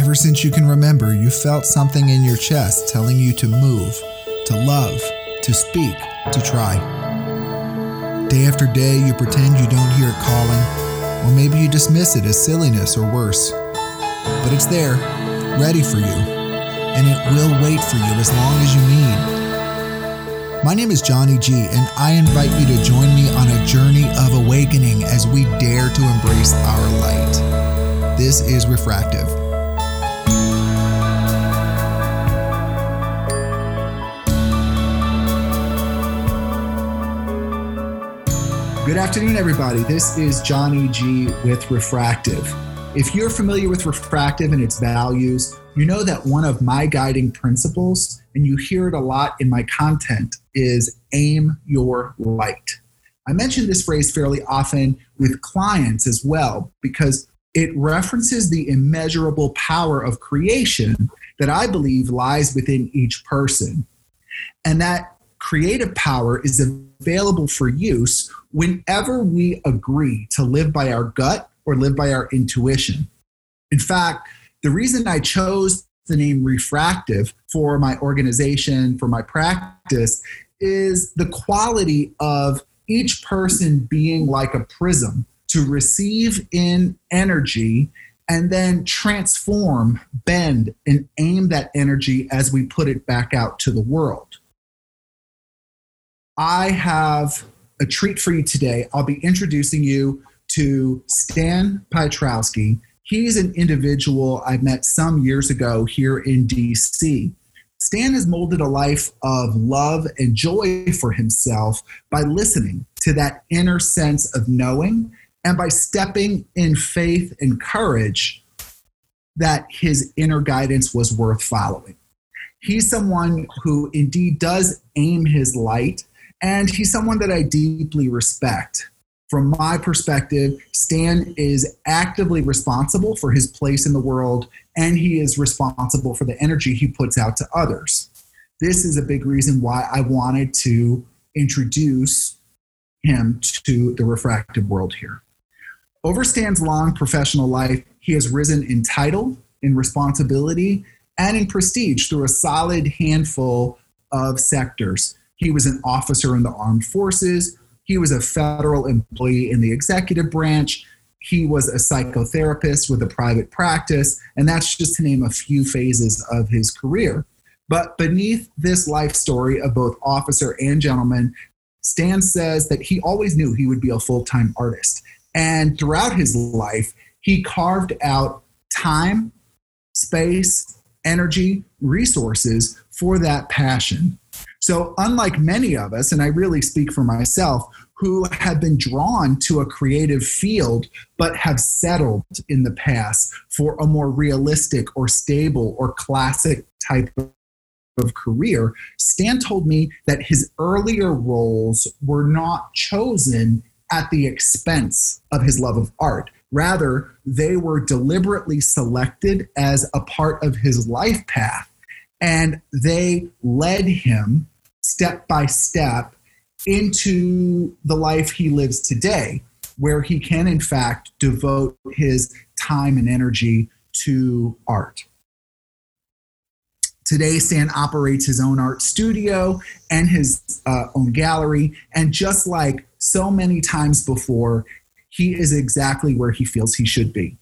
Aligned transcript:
Ever 0.00 0.14
since 0.14 0.42
you 0.42 0.50
can 0.50 0.66
remember, 0.66 1.12
you 1.12 1.28
felt 1.28 1.66
something 1.66 2.08
in 2.08 2.24
your 2.24 2.38
chest 2.38 2.88
telling 2.88 3.18
you 3.18 3.34
to 3.34 3.46
move, 3.46 4.02
to 4.46 4.56
love, 4.56 4.98
to 5.42 5.52
speak, 5.52 5.94
to 6.32 6.40
try. 6.40 6.78
Day 8.30 8.46
after 8.46 8.64
day, 8.72 8.96
you 8.96 9.12
pretend 9.12 9.58
you 9.58 9.68
don't 9.68 9.90
hear 9.98 10.08
it 10.08 10.14
calling, 10.24 11.26
or 11.26 11.36
maybe 11.36 11.58
you 11.58 11.68
dismiss 11.68 12.16
it 12.16 12.24
as 12.24 12.42
silliness 12.42 12.96
or 12.96 13.12
worse. 13.12 13.52
But 13.52 14.54
it's 14.54 14.64
there, 14.64 14.94
ready 15.60 15.82
for 15.82 15.98
you, 15.98 16.16
and 16.96 17.06
it 17.06 17.34
will 17.34 17.62
wait 17.62 17.84
for 17.84 17.96
you 17.96 18.14
as 18.14 18.32
long 18.32 18.54
as 18.62 18.74
you 18.74 18.80
need. 18.88 20.64
My 20.64 20.72
name 20.72 20.90
is 20.90 21.02
Johnny 21.02 21.36
G, 21.36 21.52
and 21.52 21.88
I 21.98 22.12
invite 22.12 22.58
you 22.58 22.74
to 22.74 22.82
join 22.82 23.14
me 23.14 23.28
on 23.36 23.48
a 23.48 23.66
journey 23.66 24.08
of 24.16 24.32
awakening 24.32 25.04
as 25.04 25.26
we 25.26 25.44
dare 25.60 25.90
to 25.90 26.02
embrace 26.02 26.54
our 26.54 26.88
light. 27.00 28.16
This 28.16 28.40
is 28.40 28.66
Refractive. 28.66 29.49
Good 38.90 38.98
afternoon, 38.98 39.36
everybody. 39.36 39.84
This 39.84 40.18
is 40.18 40.42
Johnny 40.42 40.88
G 40.88 41.26
with 41.44 41.70
Refractive. 41.70 42.44
If 42.96 43.14
you're 43.14 43.30
familiar 43.30 43.68
with 43.68 43.86
Refractive 43.86 44.52
and 44.52 44.60
its 44.60 44.80
values, 44.80 45.56
you 45.76 45.86
know 45.86 46.02
that 46.02 46.26
one 46.26 46.44
of 46.44 46.60
my 46.60 46.86
guiding 46.86 47.30
principles, 47.30 48.20
and 48.34 48.44
you 48.44 48.56
hear 48.56 48.88
it 48.88 48.94
a 48.94 48.98
lot 48.98 49.36
in 49.38 49.48
my 49.48 49.62
content, 49.62 50.34
is 50.56 50.98
aim 51.12 51.56
your 51.66 52.16
light. 52.18 52.80
I 53.28 53.32
mention 53.32 53.68
this 53.68 53.84
phrase 53.84 54.12
fairly 54.12 54.42
often 54.48 54.98
with 55.20 55.40
clients 55.40 56.08
as 56.08 56.24
well 56.24 56.72
because 56.82 57.28
it 57.54 57.70
references 57.76 58.50
the 58.50 58.68
immeasurable 58.68 59.50
power 59.50 60.00
of 60.00 60.18
creation 60.18 61.10
that 61.38 61.48
I 61.48 61.68
believe 61.68 62.10
lies 62.10 62.56
within 62.56 62.90
each 62.92 63.24
person. 63.24 63.86
And 64.64 64.80
that 64.80 65.16
creative 65.38 65.94
power 65.94 66.40
is 66.42 66.58
available 66.58 67.46
for 67.46 67.68
use 67.68 68.28
whenever 68.52 69.22
we 69.22 69.60
agree 69.64 70.26
to 70.30 70.42
live 70.42 70.72
by 70.72 70.92
our 70.92 71.04
gut 71.04 71.50
or 71.64 71.76
live 71.76 71.96
by 71.96 72.12
our 72.12 72.28
intuition. 72.32 73.08
In 73.70 73.78
fact, 73.78 74.28
the 74.62 74.70
reason 74.70 75.06
I 75.06 75.20
chose 75.20 75.86
the 76.06 76.16
name 76.16 76.44
refractive 76.44 77.32
for 77.50 77.78
my 77.78 77.96
organization, 77.98 78.98
for 78.98 79.08
my 79.08 79.22
practice, 79.22 80.22
is 80.60 81.14
the 81.14 81.26
quality 81.26 82.12
of 82.20 82.62
each 82.88 83.22
person 83.22 83.86
being 83.88 84.26
like 84.26 84.52
a 84.52 84.60
prism 84.60 85.24
to 85.48 85.64
receive 85.64 86.46
in 86.52 86.98
energy 87.10 87.90
and 88.28 88.50
then 88.50 88.84
transform, 88.84 90.00
bend, 90.24 90.74
and 90.86 91.08
aim 91.18 91.48
that 91.48 91.70
energy 91.74 92.28
as 92.30 92.52
we 92.52 92.66
put 92.66 92.88
it 92.88 93.06
back 93.06 93.34
out 93.34 93.58
to 93.58 93.70
the 93.70 93.80
world. 93.80 94.38
I 96.36 96.70
have 96.70 97.44
a 97.80 97.86
treat 97.86 98.18
for 98.18 98.32
you 98.32 98.42
today. 98.42 98.86
I'll 98.92 99.04
be 99.04 99.24
introducing 99.24 99.82
you 99.82 100.22
to 100.48 101.02
Stan 101.06 101.84
Piotrowski. 101.92 102.80
He's 103.02 103.36
an 103.36 103.54
individual 103.54 104.42
I 104.46 104.58
met 104.58 104.84
some 104.84 105.18
years 105.24 105.50
ago 105.50 105.84
here 105.84 106.18
in 106.18 106.46
DC. 106.46 107.32
Stan 107.78 108.12
has 108.12 108.26
molded 108.26 108.60
a 108.60 108.68
life 108.68 109.10
of 109.22 109.56
love 109.56 110.06
and 110.18 110.34
joy 110.34 110.92
for 110.92 111.12
himself 111.12 111.82
by 112.10 112.20
listening 112.20 112.84
to 113.00 113.12
that 113.14 113.44
inner 113.48 113.80
sense 113.80 114.34
of 114.36 114.48
knowing 114.48 115.10
and 115.44 115.56
by 115.56 115.68
stepping 115.68 116.44
in 116.54 116.76
faith 116.76 117.34
and 117.40 117.60
courage 117.60 118.44
that 119.36 119.64
his 119.70 120.12
inner 120.16 120.40
guidance 120.40 120.94
was 120.94 121.16
worth 121.16 121.42
following. 121.42 121.96
He's 122.60 122.90
someone 122.90 123.46
who 123.62 123.90
indeed 123.94 124.38
does 124.38 124.82
aim 124.96 125.24
his 125.24 125.56
light 125.56 126.04
and 126.42 126.70
he's 126.70 126.92
someone 126.92 127.18
that 127.18 127.30
I 127.30 127.42
deeply 127.42 128.08
respect. 128.08 128.90
From 129.28 129.54
my 129.58 129.78
perspective, 129.78 130.58
Stan 130.72 131.34
is 131.36 131.78
actively 131.86 132.42
responsible 132.42 133.14
for 133.14 133.30
his 133.30 133.46
place 133.46 133.86
in 133.86 133.92
the 133.92 134.00
world, 134.00 134.48
and 134.76 134.98
he 134.98 135.20
is 135.20 135.38
responsible 135.38 136.14
for 136.14 136.24
the 136.24 136.40
energy 136.42 136.74
he 136.74 136.88
puts 136.88 137.16
out 137.16 137.36
to 137.36 137.46
others. 137.54 138.10
This 138.60 138.84
is 138.84 138.96
a 138.98 139.02
big 139.02 139.24
reason 139.24 139.60
why 139.60 139.88
I 139.92 140.00
wanted 140.00 140.52
to 140.54 141.06
introduce 141.36 142.36
him 143.02 143.40
to 143.42 143.94
the 143.94 144.04
refractive 144.04 144.68
world 144.68 144.94
here. 144.94 145.22
Over 146.02 146.24
Stan's 146.24 146.60
long 146.60 146.94
professional 146.94 147.46
life, 147.46 147.84
he 148.00 148.12
has 148.14 148.30
risen 148.30 148.64
in 148.64 148.82
title, 148.82 149.38
in 149.62 149.76
responsibility, 149.76 150.84
and 151.18 151.36
in 151.36 151.46
prestige 151.46 152.08
through 152.08 152.24
a 152.24 152.28
solid 152.28 152.88
handful 152.98 153.78
of 154.10 154.40
sectors. 154.40 155.16
He 155.40 155.50
was 155.50 155.66
an 155.66 155.80
officer 155.84 156.36
in 156.36 156.42
the 156.42 156.50
armed 156.50 156.84
forces. 156.84 157.58
He 157.84 157.96
was 157.96 158.12
a 158.12 158.20
federal 158.20 158.86
employee 158.86 159.50
in 159.50 159.62
the 159.62 159.72
executive 159.72 160.30
branch. 160.30 160.86
He 161.18 161.46
was 161.46 161.68
a 161.68 161.76
psychotherapist 161.76 162.90
with 162.90 163.02
a 163.02 163.06
private 163.06 163.50
practice. 163.50 164.20
And 164.36 164.46
that's 164.46 164.76
just 164.76 164.96
to 164.96 165.02
name 165.02 165.22
a 165.22 165.30
few 165.30 165.64
phases 165.64 166.24
of 166.30 166.50
his 166.50 166.70
career. 166.70 167.24
But 167.68 167.96
beneath 167.96 168.50
this 168.58 168.86
life 168.86 169.14
story 169.14 169.60
of 169.60 169.74
both 169.74 169.96
officer 170.02 170.56
and 170.60 170.80
gentleman, 170.80 171.34
Stan 171.82 172.20
says 172.20 172.68
that 172.68 172.82
he 172.82 173.00
always 173.00 173.36
knew 173.36 173.54
he 173.54 173.66
would 173.66 173.80
be 173.80 173.90
a 173.90 173.98
full 173.98 174.24
time 174.24 174.52
artist. 174.58 175.02
And 175.34 175.78
throughout 175.78 176.14
his 176.14 176.36
life, 176.36 176.92
he 177.20 177.42
carved 177.42 177.94
out 178.02 178.42
time, 178.76 179.32
space, 179.94 180.78
energy, 181.04 181.64
resources 181.80 182.78
for 182.90 183.18
that 183.18 183.48
passion. 183.48 184.18
So, 184.60 184.94
unlike 184.98 185.38
many 185.38 185.74
of 185.76 185.94
us, 185.94 186.12
and 186.12 186.20
I 186.20 186.26
really 186.26 186.60
speak 186.60 186.92
for 186.92 187.02
myself, 187.02 187.64
who 187.94 188.24
have 188.30 188.60
been 188.60 188.76
drawn 188.78 189.38
to 189.40 189.60
a 189.60 189.66
creative 189.66 190.22
field 190.22 190.86
but 191.16 191.36
have 191.36 191.60
settled 191.60 192.24
in 192.48 192.62
the 192.62 192.70
past 192.70 193.32
for 193.48 193.76
a 193.80 193.86
more 193.86 194.10
realistic 194.10 194.94
or 194.96 195.08
stable 195.08 195.74
or 195.78 195.92
classic 195.92 196.66
type 196.86 197.10
of 197.16 198.14
career, 198.14 198.74
Stan 198.98 199.38
told 199.38 199.66
me 199.66 199.90
that 200.06 200.22
his 200.22 200.50
earlier 200.58 201.12
roles 201.12 201.86
were 202.04 202.24
not 202.24 202.72
chosen 202.74 203.62
at 203.92 204.10
the 204.10 204.26
expense 204.26 205.22
of 205.32 205.42
his 205.42 205.58
love 205.58 205.76
of 205.76 205.90
art. 205.98 206.30
Rather, 206.52 207.10
they 207.24 207.56
were 207.56 207.80
deliberately 207.80 208.60
selected 208.60 209.48
as 209.56 209.88
a 209.94 210.00
part 210.00 210.42
of 210.42 210.56
his 210.56 210.88
life 210.88 211.26
path 211.26 211.70
and 212.20 212.60
they 212.72 213.28
led 213.42 213.86
him 213.86 214.48
step 214.90 215.28
by 215.28 215.46
step 215.46 216.14
into 216.66 217.76
the 217.84 217.94
life 217.94 218.32
he 218.32 218.50
lives 218.50 218.80
today, 218.80 219.42
where 219.78 220.02
he 220.02 220.18
can, 220.18 220.46
in 220.46 220.60
fact, 220.60 221.12
devote 221.18 221.78
his 221.92 222.34
time 222.60 222.98
and 222.98 223.08
energy 223.08 223.68
to 223.92 224.56
art. 224.66 225.04
Today, 227.04 227.38
Stan 227.38 227.70
operates 227.74 228.26
his 228.26 228.40
own 228.40 228.60
art 228.60 228.82
studio 228.82 229.60
and 229.90 230.08
his 230.08 230.62
uh, 230.66 230.84
own 230.94 231.12
gallery. 231.12 231.72
And 231.94 232.12
just 232.12 232.46
like 232.46 232.86
so 232.98 233.30
many 233.30 233.60
times 233.60 234.04
before, 234.04 234.64
he 235.08 235.34
is 235.34 235.52
exactly 235.52 236.14
where 236.14 236.30
he 236.30 236.44
feels 236.44 236.74
he 236.74 236.86
should 236.86 237.12
be. 237.12 237.36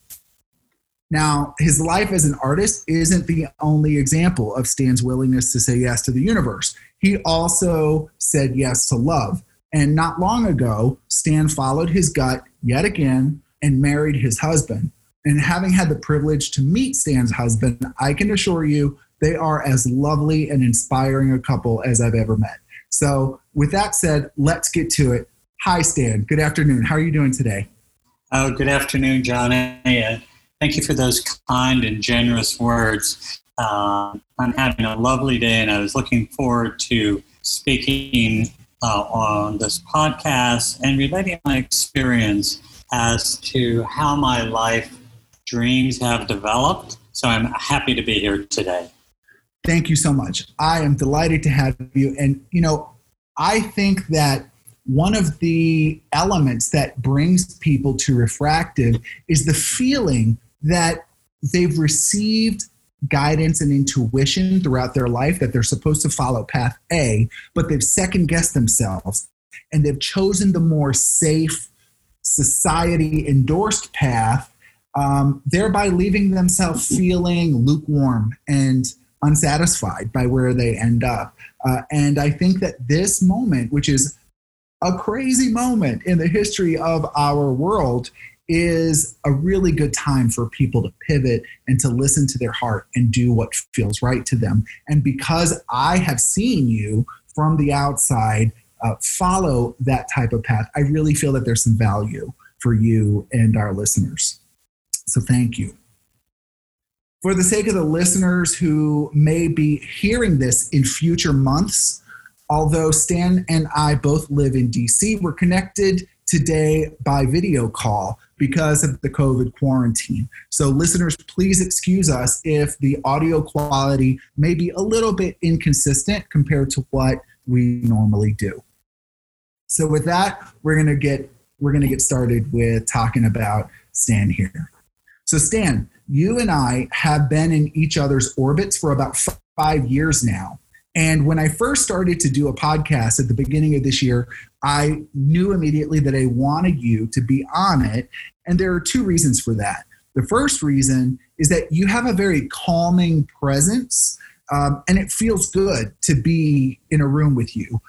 Now, 1.10 1.54
his 1.58 1.80
life 1.80 2.12
as 2.12 2.24
an 2.24 2.38
artist 2.42 2.84
isn't 2.86 3.26
the 3.26 3.46
only 3.60 3.96
example 3.96 4.54
of 4.54 4.66
Stan's 4.66 5.02
willingness 5.02 5.52
to 5.52 5.60
say 5.60 5.76
yes 5.76 6.02
to 6.02 6.12
the 6.12 6.20
universe. 6.20 6.74
He 6.98 7.18
also 7.18 8.10
said 8.18 8.56
yes 8.56 8.88
to 8.88 8.96
love. 8.96 9.42
And 9.72 9.94
not 9.94 10.18
long 10.18 10.46
ago, 10.46 10.98
Stan 11.08 11.48
followed 11.48 11.90
his 11.90 12.08
gut 12.08 12.42
yet 12.62 12.84
again 12.84 13.42
and 13.62 13.80
married 13.80 14.16
his 14.16 14.38
husband. 14.38 14.92
And 15.24 15.40
having 15.40 15.72
had 15.72 15.88
the 15.88 15.96
privilege 15.96 16.50
to 16.52 16.62
meet 16.62 16.96
Stan's 16.96 17.32
husband, 17.32 17.84
I 18.00 18.14
can 18.14 18.30
assure 18.30 18.64
you 18.64 18.98
they 19.20 19.34
are 19.34 19.62
as 19.62 19.86
lovely 19.86 20.48
and 20.48 20.62
inspiring 20.62 21.32
a 21.32 21.38
couple 21.38 21.82
as 21.84 22.00
I've 22.00 22.14
ever 22.14 22.36
met. 22.36 22.58
So, 22.90 23.40
with 23.52 23.72
that 23.72 23.94
said, 23.94 24.30
let's 24.36 24.70
get 24.70 24.90
to 24.90 25.12
it. 25.12 25.28
Hi, 25.64 25.82
Stan. 25.82 26.22
Good 26.22 26.40
afternoon. 26.40 26.84
How 26.84 26.94
are 26.94 27.00
you 27.00 27.10
doing 27.10 27.32
today? 27.32 27.68
Oh, 28.32 28.52
good 28.52 28.68
afternoon, 28.68 29.24
Johnny. 29.24 29.80
Uh, 29.84 30.18
Thank 30.60 30.76
you 30.76 30.82
for 30.82 30.94
those 30.94 31.20
kind 31.48 31.84
and 31.84 32.02
generous 32.02 32.58
words. 32.58 33.40
Uh, 33.58 34.16
I'm 34.38 34.52
having 34.52 34.84
a 34.84 34.96
lovely 34.96 35.38
day, 35.38 35.60
and 35.60 35.70
I 35.70 35.80
was 35.80 35.94
looking 35.94 36.28
forward 36.28 36.78
to 36.80 37.22
speaking 37.42 38.50
uh, 38.82 39.02
on 39.02 39.58
this 39.58 39.80
podcast 39.92 40.80
and 40.82 40.98
relating 40.98 41.40
my 41.44 41.56
experience 41.56 42.62
as 42.92 43.38
to 43.38 43.82
how 43.84 44.14
my 44.14 44.42
life 44.42 44.96
dreams 45.46 46.00
have 46.00 46.26
developed. 46.26 46.98
So 47.12 47.28
I'm 47.28 47.46
happy 47.46 47.94
to 47.94 48.02
be 48.02 48.20
here 48.20 48.44
today. 48.44 48.90
Thank 49.64 49.88
you 49.88 49.96
so 49.96 50.12
much. 50.12 50.46
I 50.58 50.80
am 50.82 50.94
delighted 50.94 51.42
to 51.42 51.48
have 51.50 51.76
you. 51.94 52.14
And, 52.18 52.44
you 52.52 52.60
know, 52.60 52.90
I 53.36 53.60
think 53.60 54.06
that 54.08 54.48
one 54.86 55.16
of 55.16 55.38
the 55.40 56.00
elements 56.12 56.70
that 56.70 57.02
brings 57.02 57.58
people 57.58 57.94
to 57.96 58.16
refractive 58.16 58.96
is 59.26 59.44
the 59.44 59.54
feeling 59.54 60.38
that 60.62 61.06
they've 61.52 61.78
received 61.78 62.64
guidance 63.06 63.60
and 63.60 63.70
intuition 63.70 64.60
throughout 64.60 64.94
their 64.94 65.06
life 65.06 65.38
that 65.38 65.52
they're 65.52 65.62
supposed 65.62 66.02
to 66.02 66.08
follow 66.08 66.44
path 66.44 66.76
A, 66.92 67.28
but 67.54 67.68
they've 67.68 67.82
second 67.82 68.26
guessed 68.26 68.54
themselves 68.54 69.28
and 69.72 69.84
they've 69.84 70.00
chosen 70.00 70.52
the 70.52 70.60
more 70.60 70.92
safe, 70.92 71.68
society 72.22 73.28
endorsed 73.28 73.92
path, 73.92 74.52
um, 74.94 75.42
thereby 75.46 75.88
leaving 75.88 76.32
themselves 76.32 76.88
feeling 76.88 77.56
lukewarm 77.64 78.36
and 78.48 78.86
unsatisfied 79.22 80.12
by 80.12 80.26
where 80.26 80.54
they 80.54 80.76
end 80.76 81.04
up. 81.04 81.36
Uh, 81.64 81.82
and 81.90 82.18
I 82.18 82.30
think 82.30 82.60
that 82.60 82.88
this 82.88 83.22
moment, 83.22 83.72
which 83.72 83.88
is 83.88 84.16
a 84.82 84.96
crazy 84.96 85.52
moment 85.52 86.04
in 86.04 86.18
the 86.18 86.28
history 86.28 86.76
of 86.76 87.06
our 87.16 87.52
world, 87.52 88.10
is 88.48 89.18
a 89.24 89.30
really 89.30 89.72
good 89.72 89.92
time 89.92 90.30
for 90.30 90.48
people 90.48 90.82
to 90.82 90.92
pivot 91.06 91.42
and 91.66 91.78
to 91.80 91.88
listen 91.88 92.26
to 92.26 92.38
their 92.38 92.52
heart 92.52 92.86
and 92.94 93.12
do 93.12 93.32
what 93.32 93.54
feels 93.74 94.00
right 94.02 94.24
to 94.26 94.36
them. 94.36 94.64
And 94.88 95.04
because 95.04 95.62
I 95.70 95.98
have 95.98 96.20
seen 96.20 96.68
you 96.68 97.06
from 97.34 97.56
the 97.56 97.72
outside 97.72 98.52
uh, 98.82 98.94
follow 99.02 99.76
that 99.80 100.08
type 100.12 100.32
of 100.32 100.42
path, 100.42 100.68
I 100.74 100.80
really 100.80 101.14
feel 101.14 101.32
that 101.32 101.44
there's 101.44 101.64
some 101.64 101.76
value 101.76 102.32
for 102.58 102.74
you 102.74 103.28
and 103.32 103.56
our 103.56 103.74
listeners. 103.74 104.40
So 105.06 105.20
thank 105.20 105.58
you. 105.58 105.76
For 107.22 107.34
the 107.34 107.42
sake 107.42 107.66
of 107.66 107.74
the 107.74 107.84
listeners 107.84 108.56
who 108.56 109.10
may 109.12 109.48
be 109.48 109.78
hearing 109.78 110.38
this 110.38 110.68
in 110.68 110.84
future 110.84 111.32
months, 111.32 112.02
although 112.48 112.92
Stan 112.92 113.44
and 113.48 113.66
I 113.76 113.96
both 113.96 114.30
live 114.30 114.54
in 114.54 114.70
DC, 114.70 115.20
we're 115.20 115.32
connected 115.32 116.06
today 116.28 116.94
by 117.04 117.24
video 117.26 117.68
call 117.68 118.18
because 118.36 118.84
of 118.84 119.00
the 119.00 119.10
COVID 119.10 119.54
quarantine. 119.58 120.28
So, 120.50 120.68
listeners, 120.68 121.16
please 121.16 121.64
excuse 121.64 122.10
us 122.10 122.40
if 122.44 122.78
the 122.78 122.98
audio 123.04 123.42
quality 123.42 124.20
may 124.36 124.54
be 124.54 124.70
a 124.70 124.80
little 124.80 125.12
bit 125.12 125.36
inconsistent 125.42 126.30
compared 126.30 126.70
to 126.70 126.86
what 126.90 127.18
we 127.46 127.80
normally 127.82 128.34
do. 128.34 128.62
So, 129.66 129.86
with 129.86 130.04
that, 130.04 130.52
we're 130.62 130.76
gonna 130.76 130.96
get 130.96 131.30
we're 131.58 131.72
gonna 131.72 131.88
get 131.88 132.02
started 132.02 132.52
with 132.52 132.86
talking 132.86 133.24
about 133.24 133.70
Stan 133.92 134.30
here. 134.30 134.70
So, 135.24 135.38
Stan, 135.38 135.88
you 136.08 136.38
and 136.38 136.50
I 136.50 136.88
have 136.92 137.28
been 137.28 137.52
in 137.52 137.76
each 137.76 137.98
other's 137.98 138.34
orbits 138.36 138.76
for 138.76 138.92
about 138.92 139.16
five 139.56 139.86
years 139.86 140.22
now. 140.22 140.58
And 140.94 141.26
when 141.26 141.38
I 141.38 141.48
first 141.48 141.82
started 141.82 142.18
to 142.20 142.30
do 142.30 142.48
a 142.48 142.54
podcast 142.54 143.20
at 143.20 143.28
the 143.28 143.34
beginning 143.34 143.76
of 143.76 143.82
this 143.82 144.02
year, 144.02 144.26
I 144.62 145.02
knew 145.14 145.52
immediately 145.52 146.00
that 146.00 146.14
I 146.14 146.26
wanted 146.26 146.80
you 146.80 147.06
to 147.08 147.20
be 147.20 147.46
on 147.54 147.84
it. 147.84 148.08
And 148.46 148.58
there 148.58 148.72
are 148.72 148.80
two 148.80 149.04
reasons 149.04 149.40
for 149.40 149.54
that. 149.54 149.84
The 150.14 150.26
first 150.26 150.62
reason 150.62 151.18
is 151.38 151.48
that 151.48 151.70
you 151.70 151.86
have 151.86 152.06
a 152.06 152.12
very 152.12 152.48
calming 152.48 153.28
presence, 153.40 154.18
um, 154.52 154.82
and 154.88 154.98
it 154.98 155.12
feels 155.12 155.50
good 155.50 155.94
to 156.02 156.20
be 156.20 156.80
in 156.90 157.00
a 157.00 157.06
room 157.06 157.34
with 157.34 157.56
you. 157.56 157.80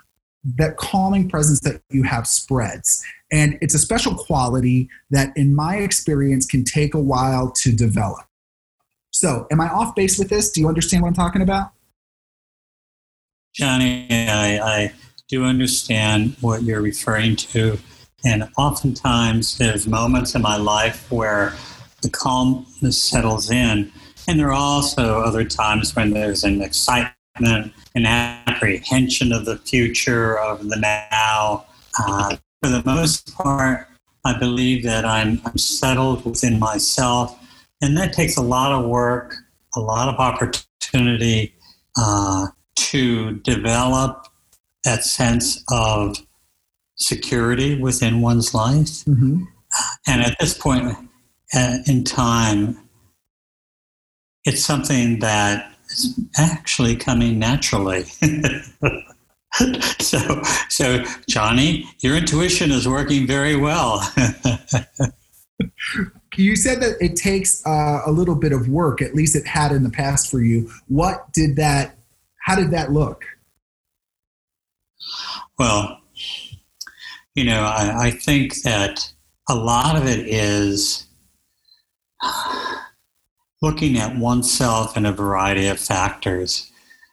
That 0.57 0.77
calming 0.77 1.27
presence 1.27 1.59
that 1.61 1.81
you 1.89 2.03
have 2.03 2.27
spreads. 2.27 3.03
And 3.31 3.57
it's 3.61 3.73
a 3.73 3.79
special 3.79 4.15
quality 4.15 4.89
that, 5.09 5.35
in 5.35 5.55
my 5.55 5.77
experience, 5.77 6.45
can 6.45 6.63
take 6.63 6.93
a 6.93 6.99
while 6.99 7.51
to 7.51 7.71
develop. 7.71 8.25
So, 9.11 9.47
am 9.51 9.59
I 9.59 9.67
off 9.69 9.95
base 9.95 10.17
with 10.19 10.29
this? 10.29 10.51
Do 10.51 10.61
you 10.61 10.67
understand 10.67 11.03
what 11.03 11.09
I'm 11.09 11.13
talking 11.15 11.41
about? 11.41 11.71
Johnny, 13.53 14.07
I, 14.09 14.59
I 14.59 14.93
do 15.29 15.45
understand 15.45 16.35
what 16.41 16.63
you're 16.63 16.81
referring 16.81 17.35
to. 17.35 17.77
And 18.25 18.49
oftentimes 18.57 19.57
there's 19.57 19.87
moments 19.87 20.35
in 20.35 20.41
my 20.41 20.57
life 20.57 21.09
where 21.11 21.55
the 22.01 22.09
calmness 22.09 23.01
settles 23.01 23.49
in. 23.49 23.91
And 24.27 24.39
there 24.39 24.49
are 24.49 24.53
also 24.53 25.21
other 25.21 25.45
times 25.45 25.95
when 25.95 26.11
there's 26.11 26.43
an 26.43 26.61
excitement, 26.61 27.73
an 27.95 28.05
apprehension 28.05 29.31
of 29.31 29.45
the 29.45 29.57
future, 29.57 30.37
of 30.39 30.67
the 30.67 30.75
now. 30.75 31.65
Uh, 31.99 32.35
for 32.61 32.69
the 32.69 32.83
most 32.85 33.33
part, 33.35 33.87
I 34.25 34.37
believe 34.37 34.83
that 34.83 35.05
I'm, 35.05 35.41
I'm 35.45 35.57
settled 35.57 36.25
within 36.25 36.59
myself. 36.59 37.37
And 37.81 37.95
that 37.97 38.13
takes 38.13 38.35
a 38.35 38.41
lot 38.41 38.71
of 38.71 38.85
work, 38.89 39.35
a 39.75 39.79
lot 39.79 40.09
of 40.09 40.19
opportunity 40.19 41.53
uh, 41.97 42.47
to 42.75 43.33
develop 43.37 44.28
that 44.83 45.03
sense 45.03 45.63
of 45.71 46.17
security 46.95 47.79
within 47.79 48.21
one's 48.21 48.53
life. 48.53 49.05
Mm-hmm. 49.05 49.43
And 50.07 50.21
at 50.21 50.35
this 50.39 50.57
point 50.57 50.95
uh, 51.53 51.77
in 51.87 52.03
time, 52.03 52.77
it's 54.45 54.63
something 54.63 55.19
that 55.19 55.73
is 55.89 56.19
actually 56.37 56.95
coming 56.95 57.39
naturally. 57.39 58.03
so, 59.99 60.41
so 60.69 61.03
Johnny, 61.27 61.89
your 61.99 62.15
intuition 62.15 62.71
is 62.71 62.87
working 62.87 63.27
very 63.27 63.55
well. 63.55 63.99
you 66.35 66.55
said 66.55 66.81
that 66.81 66.95
it 66.99 67.15
takes 67.15 67.65
uh, 67.65 68.01
a 68.05 68.11
little 68.11 68.35
bit 68.35 68.53
of 68.53 68.69
work. 68.69 69.01
At 69.01 69.15
least 69.15 69.35
it 69.35 69.45
had 69.45 69.71
in 69.71 69.83
the 69.83 69.89
past 69.89 70.29
for 70.31 70.41
you. 70.41 70.71
What 70.87 71.31
did 71.33 71.55
that? 71.57 71.97
How 72.41 72.55
did 72.55 72.71
that 72.71 72.91
look? 72.91 73.25
Well, 75.57 76.01
you 77.35 77.45
know, 77.45 77.63
I, 77.63 78.07
I 78.07 78.11
think 78.11 78.61
that 78.63 79.11
a 79.49 79.55
lot 79.55 79.95
of 79.95 80.05
it 80.05 80.27
is 80.27 81.07
looking 83.61 83.97
at 83.97 84.17
oneself 84.17 84.95
in 84.95 85.05
a 85.05 85.11
variety 85.11 85.67
of 85.67 85.79
factors. 85.79 86.71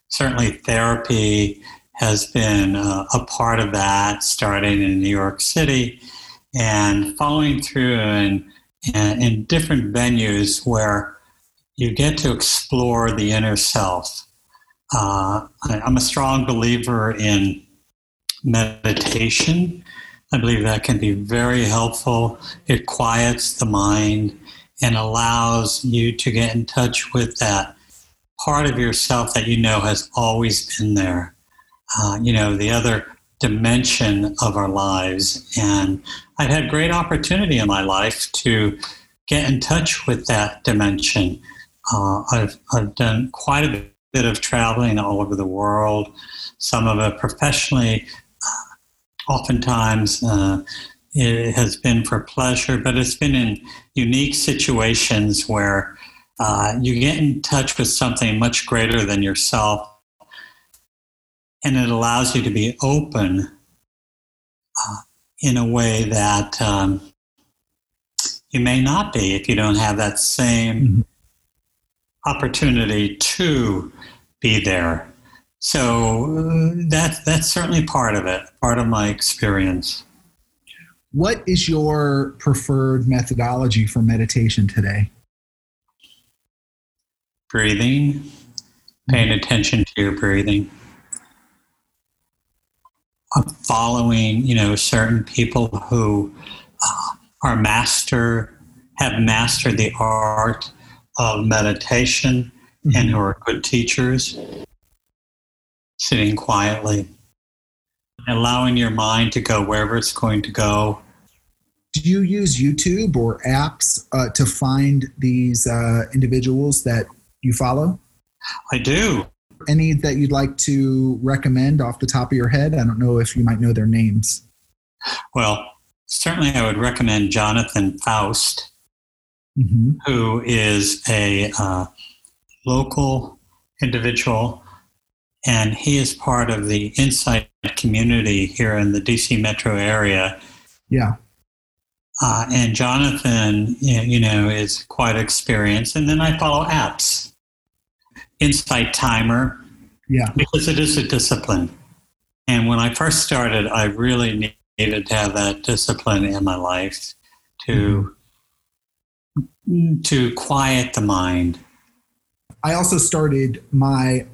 Certainly, 0.08 0.52
therapy 0.58 1.62
has 1.94 2.26
been 2.26 2.76
uh, 2.76 3.06
a 3.14 3.24
part 3.24 3.58
of 3.58 3.72
that, 3.72 4.22
starting 4.22 4.82
in 4.82 5.00
New 5.00 5.08
York 5.08 5.40
City 5.40 6.00
and 6.54 7.16
following 7.16 7.60
through 7.60 7.98
in, 7.98 8.52
in, 8.94 9.22
in 9.22 9.44
different 9.44 9.94
venues 9.94 10.66
where 10.66 11.16
you 11.76 11.92
get 11.92 12.18
to 12.18 12.32
explore 12.32 13.10
the 13.10 13.32
inner 13.32 13.56
self. 13.56 14.26
Uh, 14.94 15.46
I, 15.64 15.80
I'm 15.80 15.96
a 15.96 16.00
strong 16.00 16.46
believer 16.46 17.12
in 17.12 17.65
meditation. 18.46 19.84
I 20.32 20.38
believe 20.38 20.62
that 20.62 20.84
can 20.84 20.98
be 20.98 21.12
very 21.12 21.64
helpful. 21.64 22.38
It 22.66 22.86
quiets 22.86 23.58
the 23.58 23.66
mind 23.66 24.38
and 24.82 24.96
allows 24.96 25.84
you 25.84 26.16
to 26.16 26.30
get 26.30 26.54
in 26.54 26.64
touch 26.64 27.12
with 27.12 27.36
that 27.38 27.76
part 28.44 28.70
of 28.70 28.78
yourself 28.78 29.34
that 29.34 29.46
you 29.46 29.56
know 29.56 29.80
has 29.80 30.10
always 30.14 30.78
been 30.78 30.94
there. 30.94 31.34
Uh, 31.98 32.18
you 32.22 32.32
know, 32.32 32.56
the 32.56 32.70
other 32.70 33.06
dimension 33.38 34.34
of 34.42 34.56
our 34.56 34.68
lives. 34.68 35.52
And 35.58 36.02
I've 36.38 36.50
had 36.50 36.70
great 36.70 36.90
opportunity 36.90 37.58
in 37.58 37.66
my 37.66 37.82
life 37.82 38.30
to 38.32 38.78
get 39.26 39.50
in 39.50 39.60
touch 39.60 40.06
with 40.06 40.26
that 40.26 40.64
dimension. 40.64 41.40
Uh, 41.92 42.22
I've, 42.32 42.58
I've 42.72 42.94
done 42.94 43.30
quite 43.32 43.64
a 43.64 43.86
bit 44.12 44.24
of 44.24 44.40
traveling 44.40 44.98
all 44.98 45.20
over 45.20 45.36
the 45.36 45.46
world, 45.46 46.12
some 46.58 46.86
of 46.88 46.98
it 46.98 47.18
professionally, 47.18 48.06
oftentimes 49.28 50.22
uh, 50.22 50.62
it 51.14 51.54
has 51.54 51.76
been 51.76 52.04
for 52.04 52.20
pleasure, 52.20 52.78
but 52.78 52.96
it's 52.96 53.14
been 53.14 53.34
in 53.34 53.60
unique 53.94 54.34
situations 54.34 55.48
where 55.48 55.96
uh, 56.38 56.74
you 56.80 56.98
get 56.98 57.18
in 57.18 57.40
touch 57.42 57.78
with 57.78 57.88
something 57.88 58.38
much 58.38 58.66
greater 58.66 59.04
than 59.04 59.22
yourself, 59.22 59.88
and 61.64 61.76
it 61.76 61.88
allows 61.88 62.36
you 62.36 62.42
to 62.42 62.50
be 62.50 62.76
open 62.82 63.40
uh, 63.40 64.96
in 65.40 65.56
a 65.56 65.66
way 65.66 66.04
that 66.04 66.60
um, 66.60 67.00
you 68.50 68.60
may 68.60 68.82
not 68.82 69.12
be 69.12 69.34
if 69.34 69.48
you 69.48 69.54
don't 69.54 69.76
have 69.76 69.96
that 69.96 70.18
same 70.18 70.86
mm-hmm. 70.86 72.36
opportunity 72.36 73.16
to 73.16 73.90
be 74.40 74.62
there. 74.62 75.10
So 75.66 76.26
uh, 76.26 76.74
that, 76.90 77.22
that's 77.26 77.52
certainly 77.52 77.84
part 77.84 78.14
of 78.14 78.24
it, 78.24 78.42
part 78.62 78.78
of 78.78 78.86
my 78.86 79.08
experience. 79.08 80.04
What 81.10 81.42
is 81.48 81.68
your 81.68 82.36
preferred 82.38 83.08
methodology 83.08 83.84
for 83.84 84.00
meditation 84.00 84.68
today? 84.68 85.10
Breathing, 87.50 88.30
paying 89.10 89.32
attention 89.32 89.84
to 89.84 89.92
your 90.00 90.12
breathing. 90.12 90.70
Uh, 93.34 93.42
following, 93.64 94.46
you 94.46 94.54
know, 94.54 94.76
certain 94.76 95.24
people 95.24 95.66
who 95.66 96.32
uh, 96.80 97.08
are 97.42 97.56
master, 97.56 98.56
have 98.98 99.20
mastered 99.20 99.78
the 99.78 99.92
art 99.98 100.70
of 101.18 101.44
meditation 101.44 102.52
mm-hmm. 102.86 102.96
and 102.96 103.10
who 103.10 103.18
are 103.18 103.36
good 103.44 103.64
teachers 103.64 104.38
sitting 105.98 106.36
quietly, 106.36 107.08
allowing 108.28 108.76
your 108.76 108.90
mind 108.90 109.32
to 109.32 109.40
go 109.40 109.64
wherever 109.64 109.96
it's 109.96 110.12
going 110.12 110.42
to 110.42 110.50
go. 110.50 111.00
do 111.92 112.00
you 112.02 112.20
use 112.20 112.60
YouTube 112.60 113.16
or 113.16 113.40
apps 113.46 114.06
uh, 114.12 114.28
to 114.30 114.44
find 114.44 115.06
these 115.16 115.66
uh, 115.66 116.02
individuals 116.12 116.84
that 116.84 117.06
you 117.42 117.52
follow? 117.52 117.98
I 118.72 118.78
do. 118.78 119.26
Any 119.68 119.94
that 119.94 120.16
you'd 120.16 120.32
like 120.32 120.56
to 120.58 121.18
recommend 121.22 121.80
off 121.80 121.98
the 121.98 122.06
top 122.06 122.32
of 122.32 122.36
your 122.36 122.48
head? 122.48 122.74
I 122.74 122.84
don't 122.84 122.98
know 122.98 123.18
if 123.18 123.34
you 123.34 123.42
might 123.42 123.60
know 123.60 123.72
their 123.72 123.86
names. 123.86 124.46
Well, 125.34 125.64
certainly 126.06 126.50
I 126.50 126.66
would 126.66 126.76
recommend 126.76 127.30
Jonathan 127.30 127.98
Faust, 127.98 128.70
mm-hmm. 129.58 129.92
who 130.04 130.42
is 130.42 131.02
a 131.08 131.52
uh, 131.58 131.86
local 132.66 133.38
individual, 133.82 134.62
and 135.46 135.74
he 135.74 135.98
is 135.98 136.14
part 136.14 136.50
of 136.50 136.66
the 136.66 136.88
Insight 136.98 137.48
community 137.76 138.46
here 138.46 138.76
in 138.76 138.92
the 138.92 139.00
DC 139.00 139.40
metro 139.40 139.76
area. 139.76 140.40
Yeah. 140.88 141.16
Uh, 142.22 142.46
and 142.52 142.74
Jonathan, 142.74 143.76
you 143.80 144.18
know, 144.18 144.48
is 144.48 144.84
quite 144.84 145.16
experienced. 145.16 145.96
And 145.96 146.08
then 146.08 146.20
I 146.20 146.38
follow 146.38 146.64
apps, 146.64 147.34
Insight 148.40 148.94
Timer, 148.94 149.60
yeah, 150.08 150.30
because 150.34 150.68
it 150.68 150.78
is 150.78 150.96
a 150.96 151.06
discipline. 151.06 151.76
And 152.48 152.68
when 152.68 152.78
I 152.78 152.94
first 152.94 153.24
started, 153.24 153.66
I 153.66 153.84
really 153.84 154.54
needed 154.78 155.06
to 155.06 155.14
have 155.14 155.34
that 155.34 155.62
discipline 155.62 156.24
in 156.24 156.42
my 156.44 156.56
life 156.56 157.14
to 157.66 158.14
mm-hmm. 159.38 160.00
to 160.02 160.34
quiet 160.34 160.94
the 160.94 161.02
mind. 161.02 161.58
I 162.64 162.74
also 162.74 162.96
started 162.96 163.62
my 163.72 164.26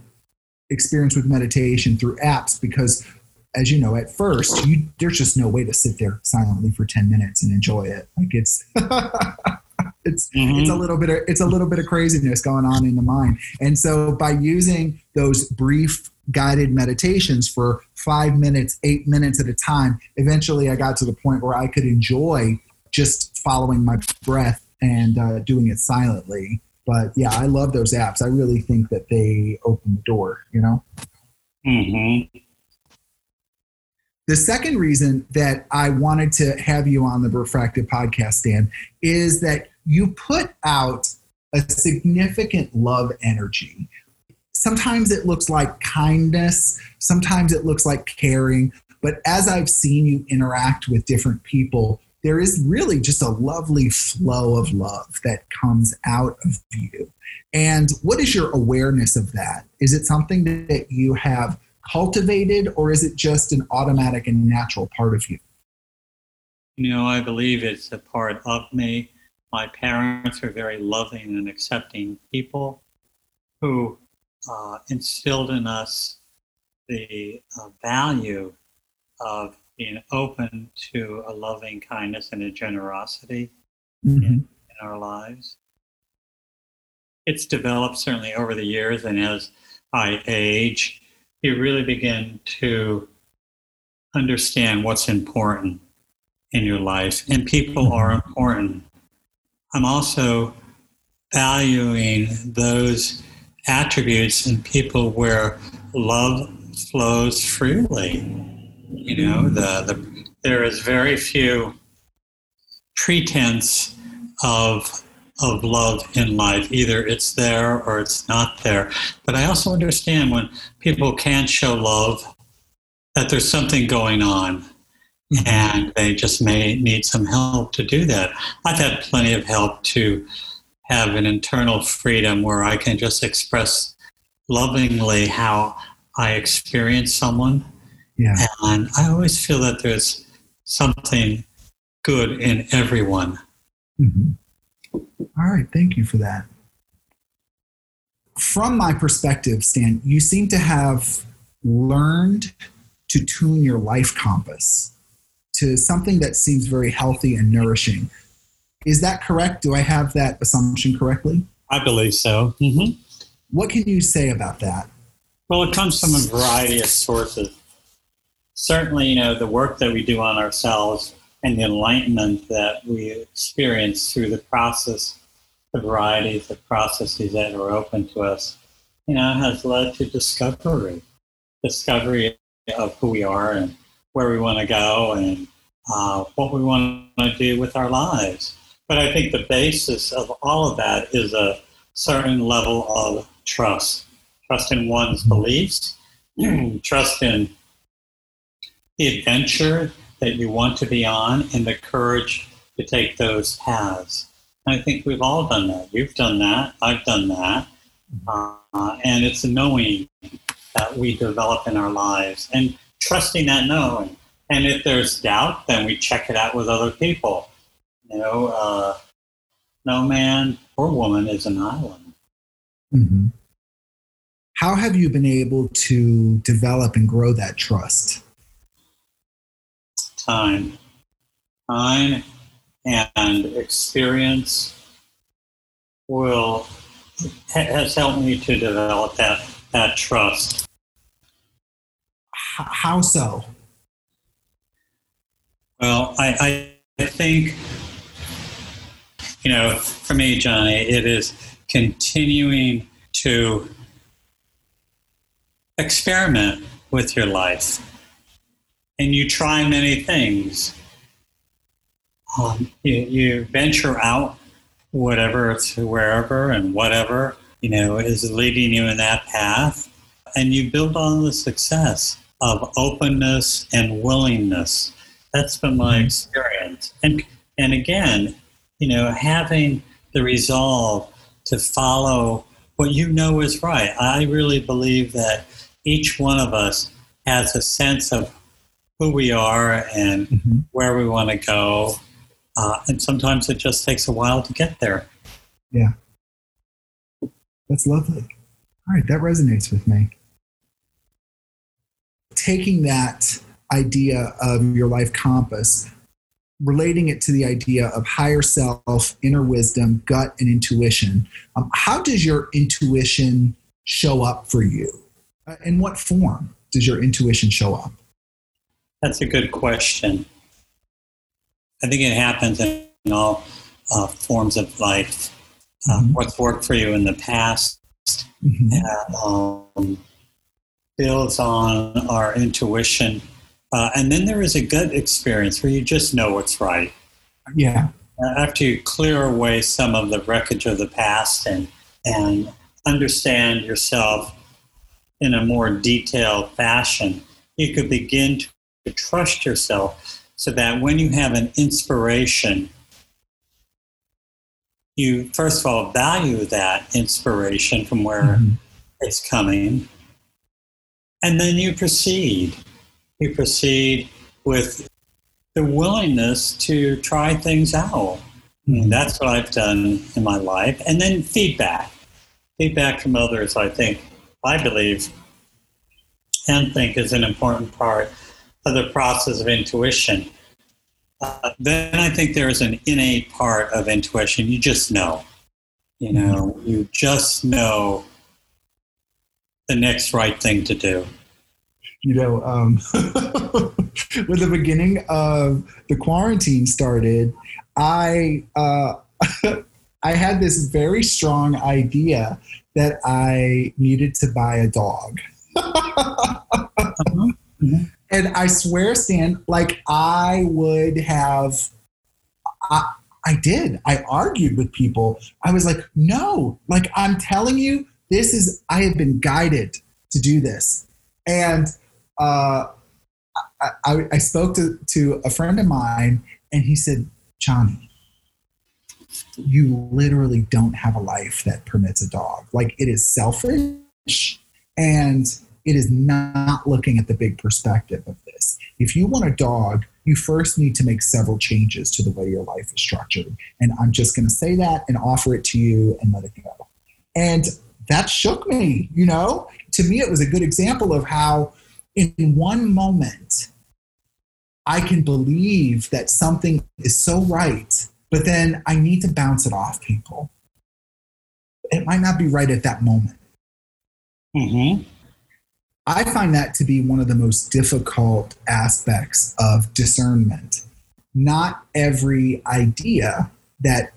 experience 0.72 1.14
with 1.14 1.26
meditation 1.26 1.96
through 1.96 2.16
apps 2.16 2.60
because 2.60 3.06
as 3.54 3.70
you 3.70 3.78
know, 3.78 3.96
at 3.96 4.10
first, 4.10 4.66
you, 4.66 4.88
there's 4.98 5.18
just 5.18 5.36
no 5.36 5.48
way 5.48 5.64
to 5.64 5.74
sit 5.74 5.98
there 5.98 6.20
silently 6.22 6.70
for 6.70 6.86
10 6.86 7.10
minutes 7.10 7.42
and 7.42 7.52
enjoy 7.52 7.84
it. 7.84 8.08
Like 8.16 8.28
it's, 8.32 8.64
it's, 10.04 10.30
mm-hmm. 10.30 10.60
it's 10.60 10.70
a 10.70 10.74
little 10.74 10.96
bit 10.96 11.10
of, 11.10 11.18
it's 11.28 11.40
a 11.40 11.46
little 11.46 11.68
bit 11.68 11.78
of 11.78 11.86
craziness 11.86 12.40
going 12.40 12.64
on 12.64 12.86
in 12.86 12.96
the 12.96 13.02
mind. 13.02 13.38
And 13.60 13.78
so 13.78 14.12
by 14.12 14.30
using 14.30 15.02
those 15.14 15.48
brief 15.50 16.10
guided 16.30 16.70
meditations 16.70 17.46
for 17.46 17.82
five 17.94 18.38
minutes, 18.38 18.78
eight 18.84 19.06
minutes 19.06 19.38
at 19.38 19.48
a 19.48 19.54
time, 19.54 20.00
eventually 20.16 20.70
I 20.70 20.76
got 20.76 20.96
to 20.98 21.04
the 21.04 21.12
point 21.12 21.42
where 21.42 21.56
I 21.56 21.66
could 21.66 21.84
enjoy 21.84 22.58
just 22.90 23.38
following 23.38 23.84
my 23.84 23.96
breath 24.24 24.64
and 24.80 25.18
uh, 25.18 25.38
doing 25.40 25.68
it 25.68 25.78
silently. 25.78 26.60
But 26.86 27.12
yeah, 27.16 27.30
I 27.30 27.46
love 27.46 27.72
those 27.72 27.92
apps. 27.92 28.22
I 28.22 28.26
really 28.26 28.60
think 28.60 28.88
that 28.90 29.08
they 29.08 29.58
open 29.64 29.96
the 29.96 30.02
door, 30.02 30.44
you 30.52 30.60
know? 30.60 30.82
Mm-hmm. 31.66 32.38
The 34.28 34.36
second 34.36 34.78
reason 34.78 35.26
that 35.30 35.66
I 35.70 35.90
wanted 35.90 36.32
to 36.34 36.56
have 36.60 36.86
you 36.86 37.04
on 37.04 37.22
the 37.22 37.28
Refractive 37.28 37.86
podcast, 37.86 38.34
Stan, 38.34 38.70
is 39.00 39.40
that 39.40 39.68
you 39.84 40.08
put 40.12 40.50
out 40.64 41.08
a 41.52 41.60
significant 41.60 42.74
love 42.74 43.12
energy. 43.22 43.88
Sometimes 44.52 45.10
it 45.10 45.26
looks 45.26 45.50
like 45.50 45.80
kindness, 45.80 46.80
sometimes 46.98 47.52
it 47.52 47.64
looks 47.64 47.84
like 47.84 48.06
caring, 48.06 48.72
but 49.02 49.20
as 49.26 49.48
I've 49.48 49.68
seen 49.68 50.06
you 50.06 50.24
interact 50.28 50.88
with 50.88 51.04
different 51.04 51.42
people, 51.42 52.00
there 52.22 52.38
is 52.38 52.62
really 52.66 53.00
just 53.00 53.22
a 53.22 53.28
lovely 53.28 53.88
flow 53.88 54.56
of 54.56 54.72
love 54.72 55.20
that 55.24 55.44
comes 55.50 55.94
out 56.06 56.36
of 56.44 56.58
you. 56.72 57.12
And 57.52 57.90
what 58.02 58.20
is 58.20 58.34
your 58.34 58.50
awareness 58.52 59.16
of 59.16 59.32
that? 59.32 59.66
Is 59.80 59.92
it 59.92 60.06
something 60.06 60.44
that 60.68 60.86
you 60.90 61.14
have 61.14 61.58
cultivated, 61.90 62.72
or 62.76 62.92
is 62.92 63.02
it 63.02 63.16
just 63.16 63.52
an 63.52 63.66
automatic 63.70 64.26
and 64.26 64.46
natural 64.46 64.88
part 64.96 65.14
of 65.14 65.28
you? 65.28 65.38
You 66.76 66.90
know, 66.90 67.06
I 67.06 67.20
believe 67.20 67.64
it's 67.64 67.92
a 67.92 67.98
part 67.98 68.40
of 68.46 68.72
me. 68.72 69.10
My 69.52 69.66
parents 69.66 70.42
are 70.42 70.50
very 70.50 70.78
loving 70.78 71.36
and 71.36 71.48
accepting 71.48 72.18
people 72.32 72.82
who 73.60 73.98
uh, 74.50 74.78
instilled 74.88 75.50
in 75.50 75.66
us 75.66 76.20
the 76.88 77.42
uh, 77.60 77.68
value 77.82 78.54
of 79.20 79.56
being 79.76 80.02
open 80.12 80.70
to 80.92 81.24
a 81.26 81.32
loving 81.32 81.80
kindness 81.80 82.30
and 82.32 82.42
a 82.42 82.50
generosity 82.50 83.50
mm-hmm. 84.06 84.22
in, 84.24 84.32
in 84.32 84.76
our 84.86 84.98
lives. 84.98 85.56
It's 87.26 87.46
developed 87.46 87.98
certainly 87.98 88.34
over 88.34 88.54
the 88.54 88.64
years, 88.64 89.04
and 89.04 89.18
as 89.18 89.50
I 89.92 90.22
age, 90.26 91.02
you 91.42 91.60
really 91.60 91.84
begin 91.84 92.40
to 92.44 93.08
understand 94.14 94.84
what's 94.84 95.08
important 95.08 95.80
in 96.52 96.64
your 96.64 96.80
life, 96.80 97.24
and 97.28 97.46
people 97.46 97.92
are 97.92 98.10
mm-hmm. 98.10 98.28
important. 98.28 98.84
I'm 99.74 99.84
also 99.84 100.54
valuing 101.32 102.28
those 102.44 103.22
attributes 103.66 104.46
in 104.46 104.62
people 104.62 105.10
where 105.10 105.58
love 105.94 106.50
flows 106.90 107.42
freely. 107.44 108.51
You 108.92 109.26
know, 109.26 109.48
the, 109.48 109.82
the 109.86 110.24
there 110.42 110.64
is 110.64 110.80
very 110.80 111.16
few 111.16 111.74
pretense 112.96 113.96
of 114.42 115.02
of 115.40 115.64
love 115.64 116.04
in 116.14 116.36
life. 116.36 116.70
Either 116.70 117.04
it's 117.04 117.32
there 117.32 117.82
or 117.82 117.98
it's 117.98 118.28
not 118.28 118.58
there. 118.62 118.90
But 119.24 119.34
I 119.34 119.46
also 119.46 119.72
understand 119.72 120.30
when 120.30 120.48
people 120.78 121.14
can't 121.14 121.48
show 121.48 121.74
love, 121.74 122.22
that 123.14 123.28
there's 123.28 123.48
something 123.48 123.86
going 123.86 124.22
on 124.22 124.64
and 125.46 125.92
they 125.96 126.14
just 126.14 126.42
may 126.42 126.76
need 126.76 127.04
some 127.04 127.26
help 127.26 127.72
to 127.72 127.82
do 127.82 128.04
that. 128.04 128.30
I've 128.64 128.78
had 128.78 129.00
plenty 129.00 129.32
of 129.32 129.44
help 129.44 129.82
to 129.84 130.26
have 130.84 131.14
an 131.14 131.26
internal 131.26 131.82
freedom 131.82 132.42
where 132.42 132.62
I 132.62 132.76
can 132.76 132.98
just 132.98 133.24
express 133.24 133.94
lovingly 134.48 135.26
how 135.26 135.76
I 136.16 136.32
experience 136.32 137.14
someone. 137.14 137.64
Yeah. 138.16 138.36
And 138.62 138.88
I 138.96 139.08
always 139.08 139.44
feel 139.44 139.58
that 139.60 139.82
there's 139.82 140.26
something 140.64 141.44
good 142.02 142.40
in 142.40 142.66
everyone. 142.72 143.38
Mm-hmm. 144.00 144.32
All 144.94 145.50
right, 145.50 145.66
thank 145.72 145.96
you 145.96 146.04
for 146.04 146.18
that. 146.18 146.44
From 148.38 148.76
my 148.76 148.92
perspective, 148.92 149.64
Stan, 149.64 150.00
you 150.04 150.20
seem 150.20 150.48
to 150.48 150.58
have 150.58 151.24
learned 151.64 152.52
to 153.08 153.24
tune 153.24 153.62
your 153.62 153.78
life 153.78 154.14
compass 154.14 154.92
to 155.54 155.76
something 155.76 156.18
that 156.20 156.34
seems 156.34 156.66
very 156.66 156.90
healthy 156.90 157.36
and 157.36 157.52
nourishing. 157.52 158.10
Is 158.84 159.00
that 159.00 159.22
correct? 159.22 159.62
Do 159.62 159.74
I 159.74 159.80
have 159.80 160.12
that 160.14 160.40
assumption 160.40 160.98
correctly? 160.98 161.46
I 161.70 161.82
believe 161.84 162.14
so. 162.14 162.54
Mm-hmm. 162.60 163.00
What 163.50 163.70
can 163.70 163.82
you 163.86 164.00
say 164.00 164.30
about 164.30 164.60
that? 164.60 164.88
Well, 165.48 165.62
it 165.64 165.74
comes 165.74 166.00
from 166.00 166.14
a 166.14 166.18
variety 166.18 166.80
of 166.80 166.86
sources. 166.86 167.54
Certainly, 168.54 169.08
you 169.08 169.16
know, 169.16 169.34
the 169.34 169.46
work 169.46 169.78
that 169.78 169.92
we 169.92 170.04
do 170.04 170.20
on 170.20 170.36
ourselves 170.36 171.14
and 171.42 171.58
the 171.58 171.64
enlightenment 171.64 172.48
that 172.48 172.84
we 172.86 173.10
experience 173.10 174.12
through 174.12 174.30
the 174.30 174.38
process, 174.38 175.18
the 175.72 175.80
varieties 175.80 176.50
of 176.50 176.64
processes 176.66 177.32
that 177.32 177.54
are 177.54 177.70
open 177.70 178.08
to 178.08 178.20
us, 178.20 178.58
you 179.06 179.14
know, 179.14 179.32
has 179.34 179.64
led 179.64 179.94
to 179.94 180.04
discovery, 180.04 181.02
discovery 181.64 182.38
of 182.76 182.94
who 182.96 183.10
we 183.10 183.22
are 183.22 183.52
and 183.52 183.76
where 184.12 184.30
we 184.30 184.38
want 184.38 184.58
to 184.58 184.66
go 184.66 185.12
and 185.12 185.48
uh, 185.92 186.24
what 186.36 186.52
we 186.52 186.62
want 186.62 187.08
to 187.18 187.34
do 187.36 187.58
with 187.58 187.74
our 187.74 187.90
lives. 187.90 188.56
But 188.86 188.98
I 188.98 189.12
think 189.12 189.32
the 189.32 189.46
basis 189.48 190.12
of 190.12 190.30
all 190.42 190.70
of 190.70 190.76
that 190.76 191.08
is 191.14 191.32
a 191.32 191.60
certain 191.94 192.40
level 192.40 192.86
of 192.88 193.28
trust 193.44 194.06
trust 194.46 194.70
in 194.72 194.86
one's 194.86 195.24
beliefs, 195.24 195.96
trust 196.82 197.22
in 197.22 197.48
the 198.98 199.18
adventure 199.18 199.92
that 200.20 200.36
you 200.36 200.48
want 200.50 200.78
to 200.78 200.86
be 200.86 201.04
on 201.04 201.42
and 201.54 201.66
the 201.66 201.74
courage 201.74 202.48
to 202.76 202.84
take 202.84 203.16
those 203.16 203.56
paths. 203.56 204.26
And 204.66 204.78
I 204.78 204.82
think 204.82 205.04
we've 205.04 205.22
all 205.22 205.48
done 205.48 205.68
that. 205.68 205.92
You've 205.92 206.14
done 206.14 206.38
that. 206.38 206.74
I've 206.80 207.04
done 207.04 207.28
that. 207.28 207.66
Uh, 208.28 208.98
and 209.04 209.24
it's 209.24 209.42
a 209.44 209.48
knowing 209.48 210.08
that 210.74 210.96
we 210.96 211.16
develop 211.16 211.66
in 211.66 211.76
our 211.76 211.90
lives 211.90 212.48
and 212.52 212.78
trusting 213.00 213.46
that 213.46 213.66
knowing. 213.66 214.16
And 214.50 214.66
if 214.66 214.84
there's 214.84 215.20
doubt, 215.20 215.66
then 215.66 215.86
we 215.86 215.96
check 215.96 216.30
it 216.30 216.36
out 216.36 216.54
with 216.54 216.68
other 216.68 216.90
people. 216.90 217.50
You 218.10 218.18
know, 218.18 218.48
uh, 218.48 218.98
no 219.84 220.02
man 220.02 220.58
or 220.76 220.90
woman 220.90 221.26
is 221.28 221.46
an 221.46 221.60
island. 221.60 222.12
Mm-hmm. 222.94 223.26
How 224.54 224.74
have 224.74 224.94
you 224.94 225.08
been 225.08 225.26
able 225.26 225.68
to 225.68 226.38
develop 226.38 226.94
and 226.94 227.08
grow 227.08 227.32
that 227.32 227.56
trust? 227.56 228.22
Time. 230.24 230.78
Time 231.70 232.22
and 232.84 233.46
experience 233.56 234.78
will 236.08 236.66
has 237.54 237.94
helped 237.94 238.20
me 238.20 238.38
to 238.38 238.58
develop 238.58 239.14
that 239.16 239.40
that 239.72 239.96
trust. 239.96 240.66
How 242.34 243.00
so? 243.00 243.44
Well, 245.80 246.14
I, 246.18 246.76
I 246.98 247.06
think, 247.06 247.54
you 249.42 249.50
know, 249.50 249.76
for 249.76 250.14
me, 250.14 250.38
Johnny, 250.38 250.74
it 250.74 251.06
is 251.06 251.32
continuing 251.68 252.86
to 253.14 253.68
experiment 255.78 256.64
with 256.90 257.16
your 257.16 257.26
life. 257.26 257.91
And 258.98 259.14
you 259.14 259.28
try 259.28 259.68
many 259.68 260.02
things. 260.02 260.78
Um, 262.38 262.70
you, 262.82 262.94
you 262.94 263.44
venture 263.46 264.00
out, 264.00 264.38
whatever, 264.90 265.54
to 265.54 265.86
wherever 265.86 266.50
and 266.50 266.74
whatever, 266.74 267.36
you 267.60 267.70
know, 267.70 267.98
is 267.98 268.30
leading 268.30 268.72
you 268.72 268.86
in 268.86 268.96
that 268.98 269.24
path. 269.26 269.88
And 270.34 270.54
you 270.54 270.70
build 270.70 270.96
on 270.96 271.24
the 271.24 271.32
success 271.32 272.18
of 272.40 272.72
openness 272.76 273.66
and 273.72 274.02
willingness. 274.02 274.92
That's 275.32 275.56
been 275.58 275.76
my 275.76 275.96
mm-hmm. 275.96 276.06
experience. 276.06 276.94
And, 277.02 277.22
and 277.58 277.72
again, 277.72 278.34
you 278.78 278.88
know, 278.88 279.10
having 279.12 279.82
the 280.12 280.22
resolve 280.22 281.12
to 281.46 281.58
follow 281.58 282.44
what 282.76 282.90
you 282.90 283.08
know 283.08 283.40
is 283.40 283.62
right. 283.62 283.90
I 284.00 284.24
really 284.24 284.60
believe 284.60 285.12
that 285.12 285.44
each 285.84 286.18
one 286.18 286.38
of 286.38 286.52
us 286.54 286.90
has 287.26 287.54
a 287.54 287.62
sense 287.62 288.12
of 288.12 288.34
who 289.02 289.10
we 289.10 289.32
are 289.32 289.84
and 289.94 290.28
mm-hmm. 290.28 290.58
where 290.70 290.96
we 290.96 291.08
want 291.08 291.28
to 291.28 291.36
go. 291.36 291.94
Uh, 292.56 292.78
and 292.86 293.02
sometimes 293.02 293.48
it 293.48 293.58
just 293.58 293.84
takes 293.84 294.06
a 294.06 294.12
while 294.12 294.42
to 294.42 294.52
get 294.52 294.78
there. 294.78 295.08
Yeah. 295.72 295.92
That's 297.68 297.86
lovely. 297.86 298.22
All 298.88 298.94
right, 298.94 299.06
that 299.08 299.20
resonates 299.20 299.72
with 299.72 299.88
me. 299.88 300.10
Taking 302.34 302.82
that 302.82 303.42
idea 303.72 304.34
of 304.40 304.76
your 304.76 304.88
life 304.88 305.12
compass, 305.12 305.90
relating 306.62 307.08
it 307.08 307.20
to 307.22 307.32
the 307.32 307.44
idea 307.44 307.88
of 307.88 308.06
higher 308.06 308.42
self, 308.42 309.16
inner 309.22 309.42
wisdom, 309.42 310.02
gut, 310.06 310.34
and 310.38 310.48
intuition, 310.48 311.26
um, 311.56 311.70
how 311.74 312.02
does 312.02 312.24
your 312.24 312.48
intuition 312.52 313.56
show 313.84 314.22
up 314.22 314.46
for 314.46 314.62
you? 314.62 314.92
Uh, 315.46 315.56
in 315.64 315.78
what 315.78 315.98
form 315.98 316.54
does 316.70 316.86
your 316.86 317.02
intuition 317.02 317.50
show 317.50 317.74
up? 317.74 317.92
That's 319.02 319.20
a 319.20 319.26
good 319.26 319.50
question. 319.50 320.24
I 321.82 321.88
think 321.88 322.02
it 322.02 322.14
happens 322.14 322.60
in 322.60 322.86
all 323.10 323.44
uh, 323.90 324.06
forms 324.06 324.56
of 324.56 324.78
life. 324.78 325.36
Uh, 325.90 325.98
mm-hmm. 325.98 326.12
What's 326.12 326.38
worked 326.38 326.64
for 326.64 326.74
you 326.74 326.92
in 326.92 327.04
the 327.04 327.14
past 327.14 327.80
mm-hmm. 328.44 329.14
um, 329.16 329.98
builds 330.96 331.40
on 331.40 332.06
our 332.08 332.34
intuition. 332.36 333.20
Uh, 333.72 333.90
and 333.96 334.12
then 334.12 334.24
there 334.26 334.42
is 334.42 334.54
a 334.54 334.64
gut 334.64 334.94
experience 334.94 335.62
where 335.62 335.72
you 335.72 335.82
just 335.82 336.14
know 336.14 336.34
what's 336.34 336.60
right. 336.60 336.92
Yeah. 337.56 337.88
Uh, 338.22 338.38
after 338.38 338.64
you 338.64 338.82
clear 338.82 339.24
away 339.24 339.62
some 339.62 339.96
of 339.96 340.10
the 340.10 340.20
wreckage 340.20 340.66
of 340.66 340.78
the 340.78 340.86
past 340.86 341.46
and, 341.46 341.66
and 342.04 342.52
understand 342.86 343.62
yourself 343.62 344.36
in 345.20 345.34
a 345.34 345.44
more 345.44 345.70
detailed 345.70 346.52
fashion, 346.52 347.22
you 347.56 347.74
could 347.74 347.88
begin 347.88 348.38
to 348.38 348.48
trust 348.90 349.46
yourself 349.46 350.24
so 350.34 350.50
that 350.50 350.80
when 350.80 350.98
you 350.98 351.10
have 351.10 351.34
an 351.34 351.52
inspiration, 351.56 352.68
you 354.96 355.28
first 355.28 355.60
of 355.60 355.66
all 355.66 355.92
value 355.92 356.44
that 356.46 356.94
inspiration 356.94 357.84
from 357.84 358.02
where 358.02 358.22
mm-hmm. 358.22 358.54
it's 359.00 359.26
coming, 359.28 359.88
and 361.22 361.40
then 361.40 361.56
you 361.56 361.74
proceed. 361.74 362.56
You 363.20 363.34
proceed 363.34 364.08
with 364.44 364.88
the 365.54 365.64
willingness 365.64 366.56
to 366.58 366.96
try 366.96 367.34
things 367.34 367.74
out. 367.74 368.18
Mm-hmm. 368.68 368.90
that's 368.90 369.18
what 369.18 369.28
I've 369.28 369.50
done 369.50 370.00
in 370.14 370.22
my 370.22 370.36
life. 370.36 370.80
And 370.86 371.00
then 371.00 371.22
feedback. 371.22 371.90
Feedback 372.58 373.00
from 373.00 373.16
others, 373.16 373.56
I 373.56 373.68
think, 373.68 374.00
I 374.44 374.62
believe 374.62 375.12
and 376.48 376.72
think 376.72 376.96
is 376.96 377.12
an 377.12 377.24
important 377.24 377.76
part 377.76 378.10
of 378.64 378.74
the 378.74 378.90
process 378.90 379.40
of 379.40 379.48
intuition. 379.48 380.30
Uh, 381.20 381.50
then 381.58 381.94
I 381.94 382.10
think 382.10 382.34
there 382.34 382.48
is 382.48 382.60
an 382.60 382.80
innate 382.86 383.30
part 383.30 383.72
of 383.72 383.88
intuition. 383.88 384.46
You 384.46 384.58
just 384.58 384.90
know. 384.90 385.24
You 385.98 386.12
know, 386.12 386.58
you 386.64 386.88
just 386.92 387.44
know 387.44 388.04
the 389.68 389.76
next 389.76 390.12
right 390.12 390.40
thing 390.42 390.64
to 390.64 390.74
do. 390.74 391.06
You 392.02 392.14
know, 392.14 392.42
um, 392.42 392.78
when 394.26 394.40
the 394.40 394.48
beginning 394.50 395.04
of 395.08 395.64
the 395.88 395.94
quarantine 395.96 396.66
started, 396.66 397.32
I 397.76 398.42
uh, 398.56 398.94
I 400.02 400.12
had 400.12 400.40
this 400.40 400.64
very 400.66 401.04
strong 401.04 401.54
idea 401.54 402.40
that 402.74 402.98
I 403.04 403.72
needed 403.78 404.16
to 404.16 404.26
buy 404.32 404.56
a 404.56 404.66
dog. 404.66 405.20
uh-huh. 405.56 407.32
And 408.12 408.28
I 408.28 408.46
swear, 408.46 408.94
Stan, 408.94 409.42
like 409.48 409.80
I 409.88 410.44
would 410.46 410.98
have, 410.98 411.70
I, 412.70 412.92
I 413.24 413.36
did. 413.36 413.80
I 413.86 414.02
argued 414.02 414.56
with 414.56 414.70
people. 414.72 415.18
I 415.42 415.52
was 415.52 415.64
like, 415.64 415.88
no, 415.96 416.60
like 416.68 416.90
I'm 416.94 417.16
telling 417.18 417.58
you, 417.58 417.86
this 418.10 418.34
is, 418.34 418.62
I 418.68 418.82
have 418.82 418.98
been 418.98 419.18
guided 419.18 419.76
to 420.10 420.20
do 420.20 420.40
this. 420.40 420.86
And 421.26 421.66
uh, 422.20 422.66
I, 423.60 423.70
I, 423.84 424.08
I 424.12 424.18
spoke 424.18 424.54
to, 424.56 424.78
to 424.88 425.22
a 425.24 425.30
friend 425.30 425.58
of 425.58 425.66
mine, 425.66 426.22
and 426.52 426.64
he 426.64 426.76
said, 426.76 427.08
Johnny, 427.40 427.90
you 429.36 429.88
literally 429.90 430.42
don't 430.50 430.74
have 430.74 430.94
a 430.94 431.00
life 431.00 431.44
that 431.44 431.64
permits 431.64 432.02
a 432.02 432.10
dog. 432.10 432.44
Like 432.52 432.74
it 432.78 432.88
is 432.88 433.08
selfish 433.08 434.38
and 434.76 435.26
it 435.64 435.76
is 435.76 435.90
not 435.90 436.66
looking 436.66 436.98
at 436.98 437.06
the 437.06 437.14
big 437.14 437.38
perspective 437.38 438.02
of 438.06 438.16
this. 438.26 438.58
If 438.78 438.96
you 438.96 439.06
want 439.06 439.26
a 439.26 439.30
dog, 439.30 439.84
you 440.04 440.16
first 440.16 440.58
need 440.58 440.74
to 440.76 440.84
make 440.84 441.02
several 441.02 441.38
changes 441.38 441.90
to 441.92 442.02
the 442.02 442.10
way 442.10 442.28
your 442.28 442.44
life 442.44 442.72
is 442.74 442.80
structured. 442.80 443.36
And 443.60 443.72
I'm 443.80 443.92
just 443.92 444.16
going 444.16 444.26
to 444.26 444.34
say 444.34 444.56
that 444.56 444.84
and 444.88 444.96
offer 444.96 445.34
it 445.34 445.44
to 445.44 445.58
you 445.58 445.96
and 446.00 446.12
let 446.12 446.24
it 446.24 446.32
go. 446.42 446.68
And 447.14 447.44
that 447.88 448.08
shook 448.10 448.46
me, 448.46 448.90
you 448.94 449.06
know? 449.06 449.48
To 449.72 449.82
me, 449.84 450.00
it 450.00 450.10
was 450.10 450.20
a 450.20 450.26
good 450.26 450.42
example 450.42 450.92
of 450.92 451.04
how, 451.04 451.52
in 451.94 452.34
one 452.34 452.72
moment, 452.72 453.48
I 454.66 454.80
can 454.80 455.02
believe 455.02 455.90
that 455.90 456.10
something 456.10 456.64
is 456.78 456.98
so 456.98 457.20
right, 457.22 457.86
but 458.10 458.24
then 458.24 458.62
I 458.66 458.76
need 458.76 459.02
to 459.02 459.08
bounce 459.08 459.46
it 459.46 459.52
off 459.52 459.80
people. 459.80 460.30
It 461.70 461.86
might 461.86 462.00
not 462.00 462.18
be 462.18 462.28
right 462.28 462.50
at 462.50 462.62
that 462.62 462.82
moment. 462.82 463.18
Mm-hmm. 464.36 464.82
I 465.86 466.04
find 466.04 466.34
that 466.34 466.54
to 466.54 466.64
be 466.64 466.80
one 466.80 467.00
of 467.00 467.08
the 467.08 467.14
most 467.14 467.50
difficult 467.50 468.36
aspects 468.46 469.34
of 469.38 469.72
discernment. 469.74 470.62
Not 471.14 471.64
every 471.74 472.42
idea 472.46 473.30
that 473.60 473.92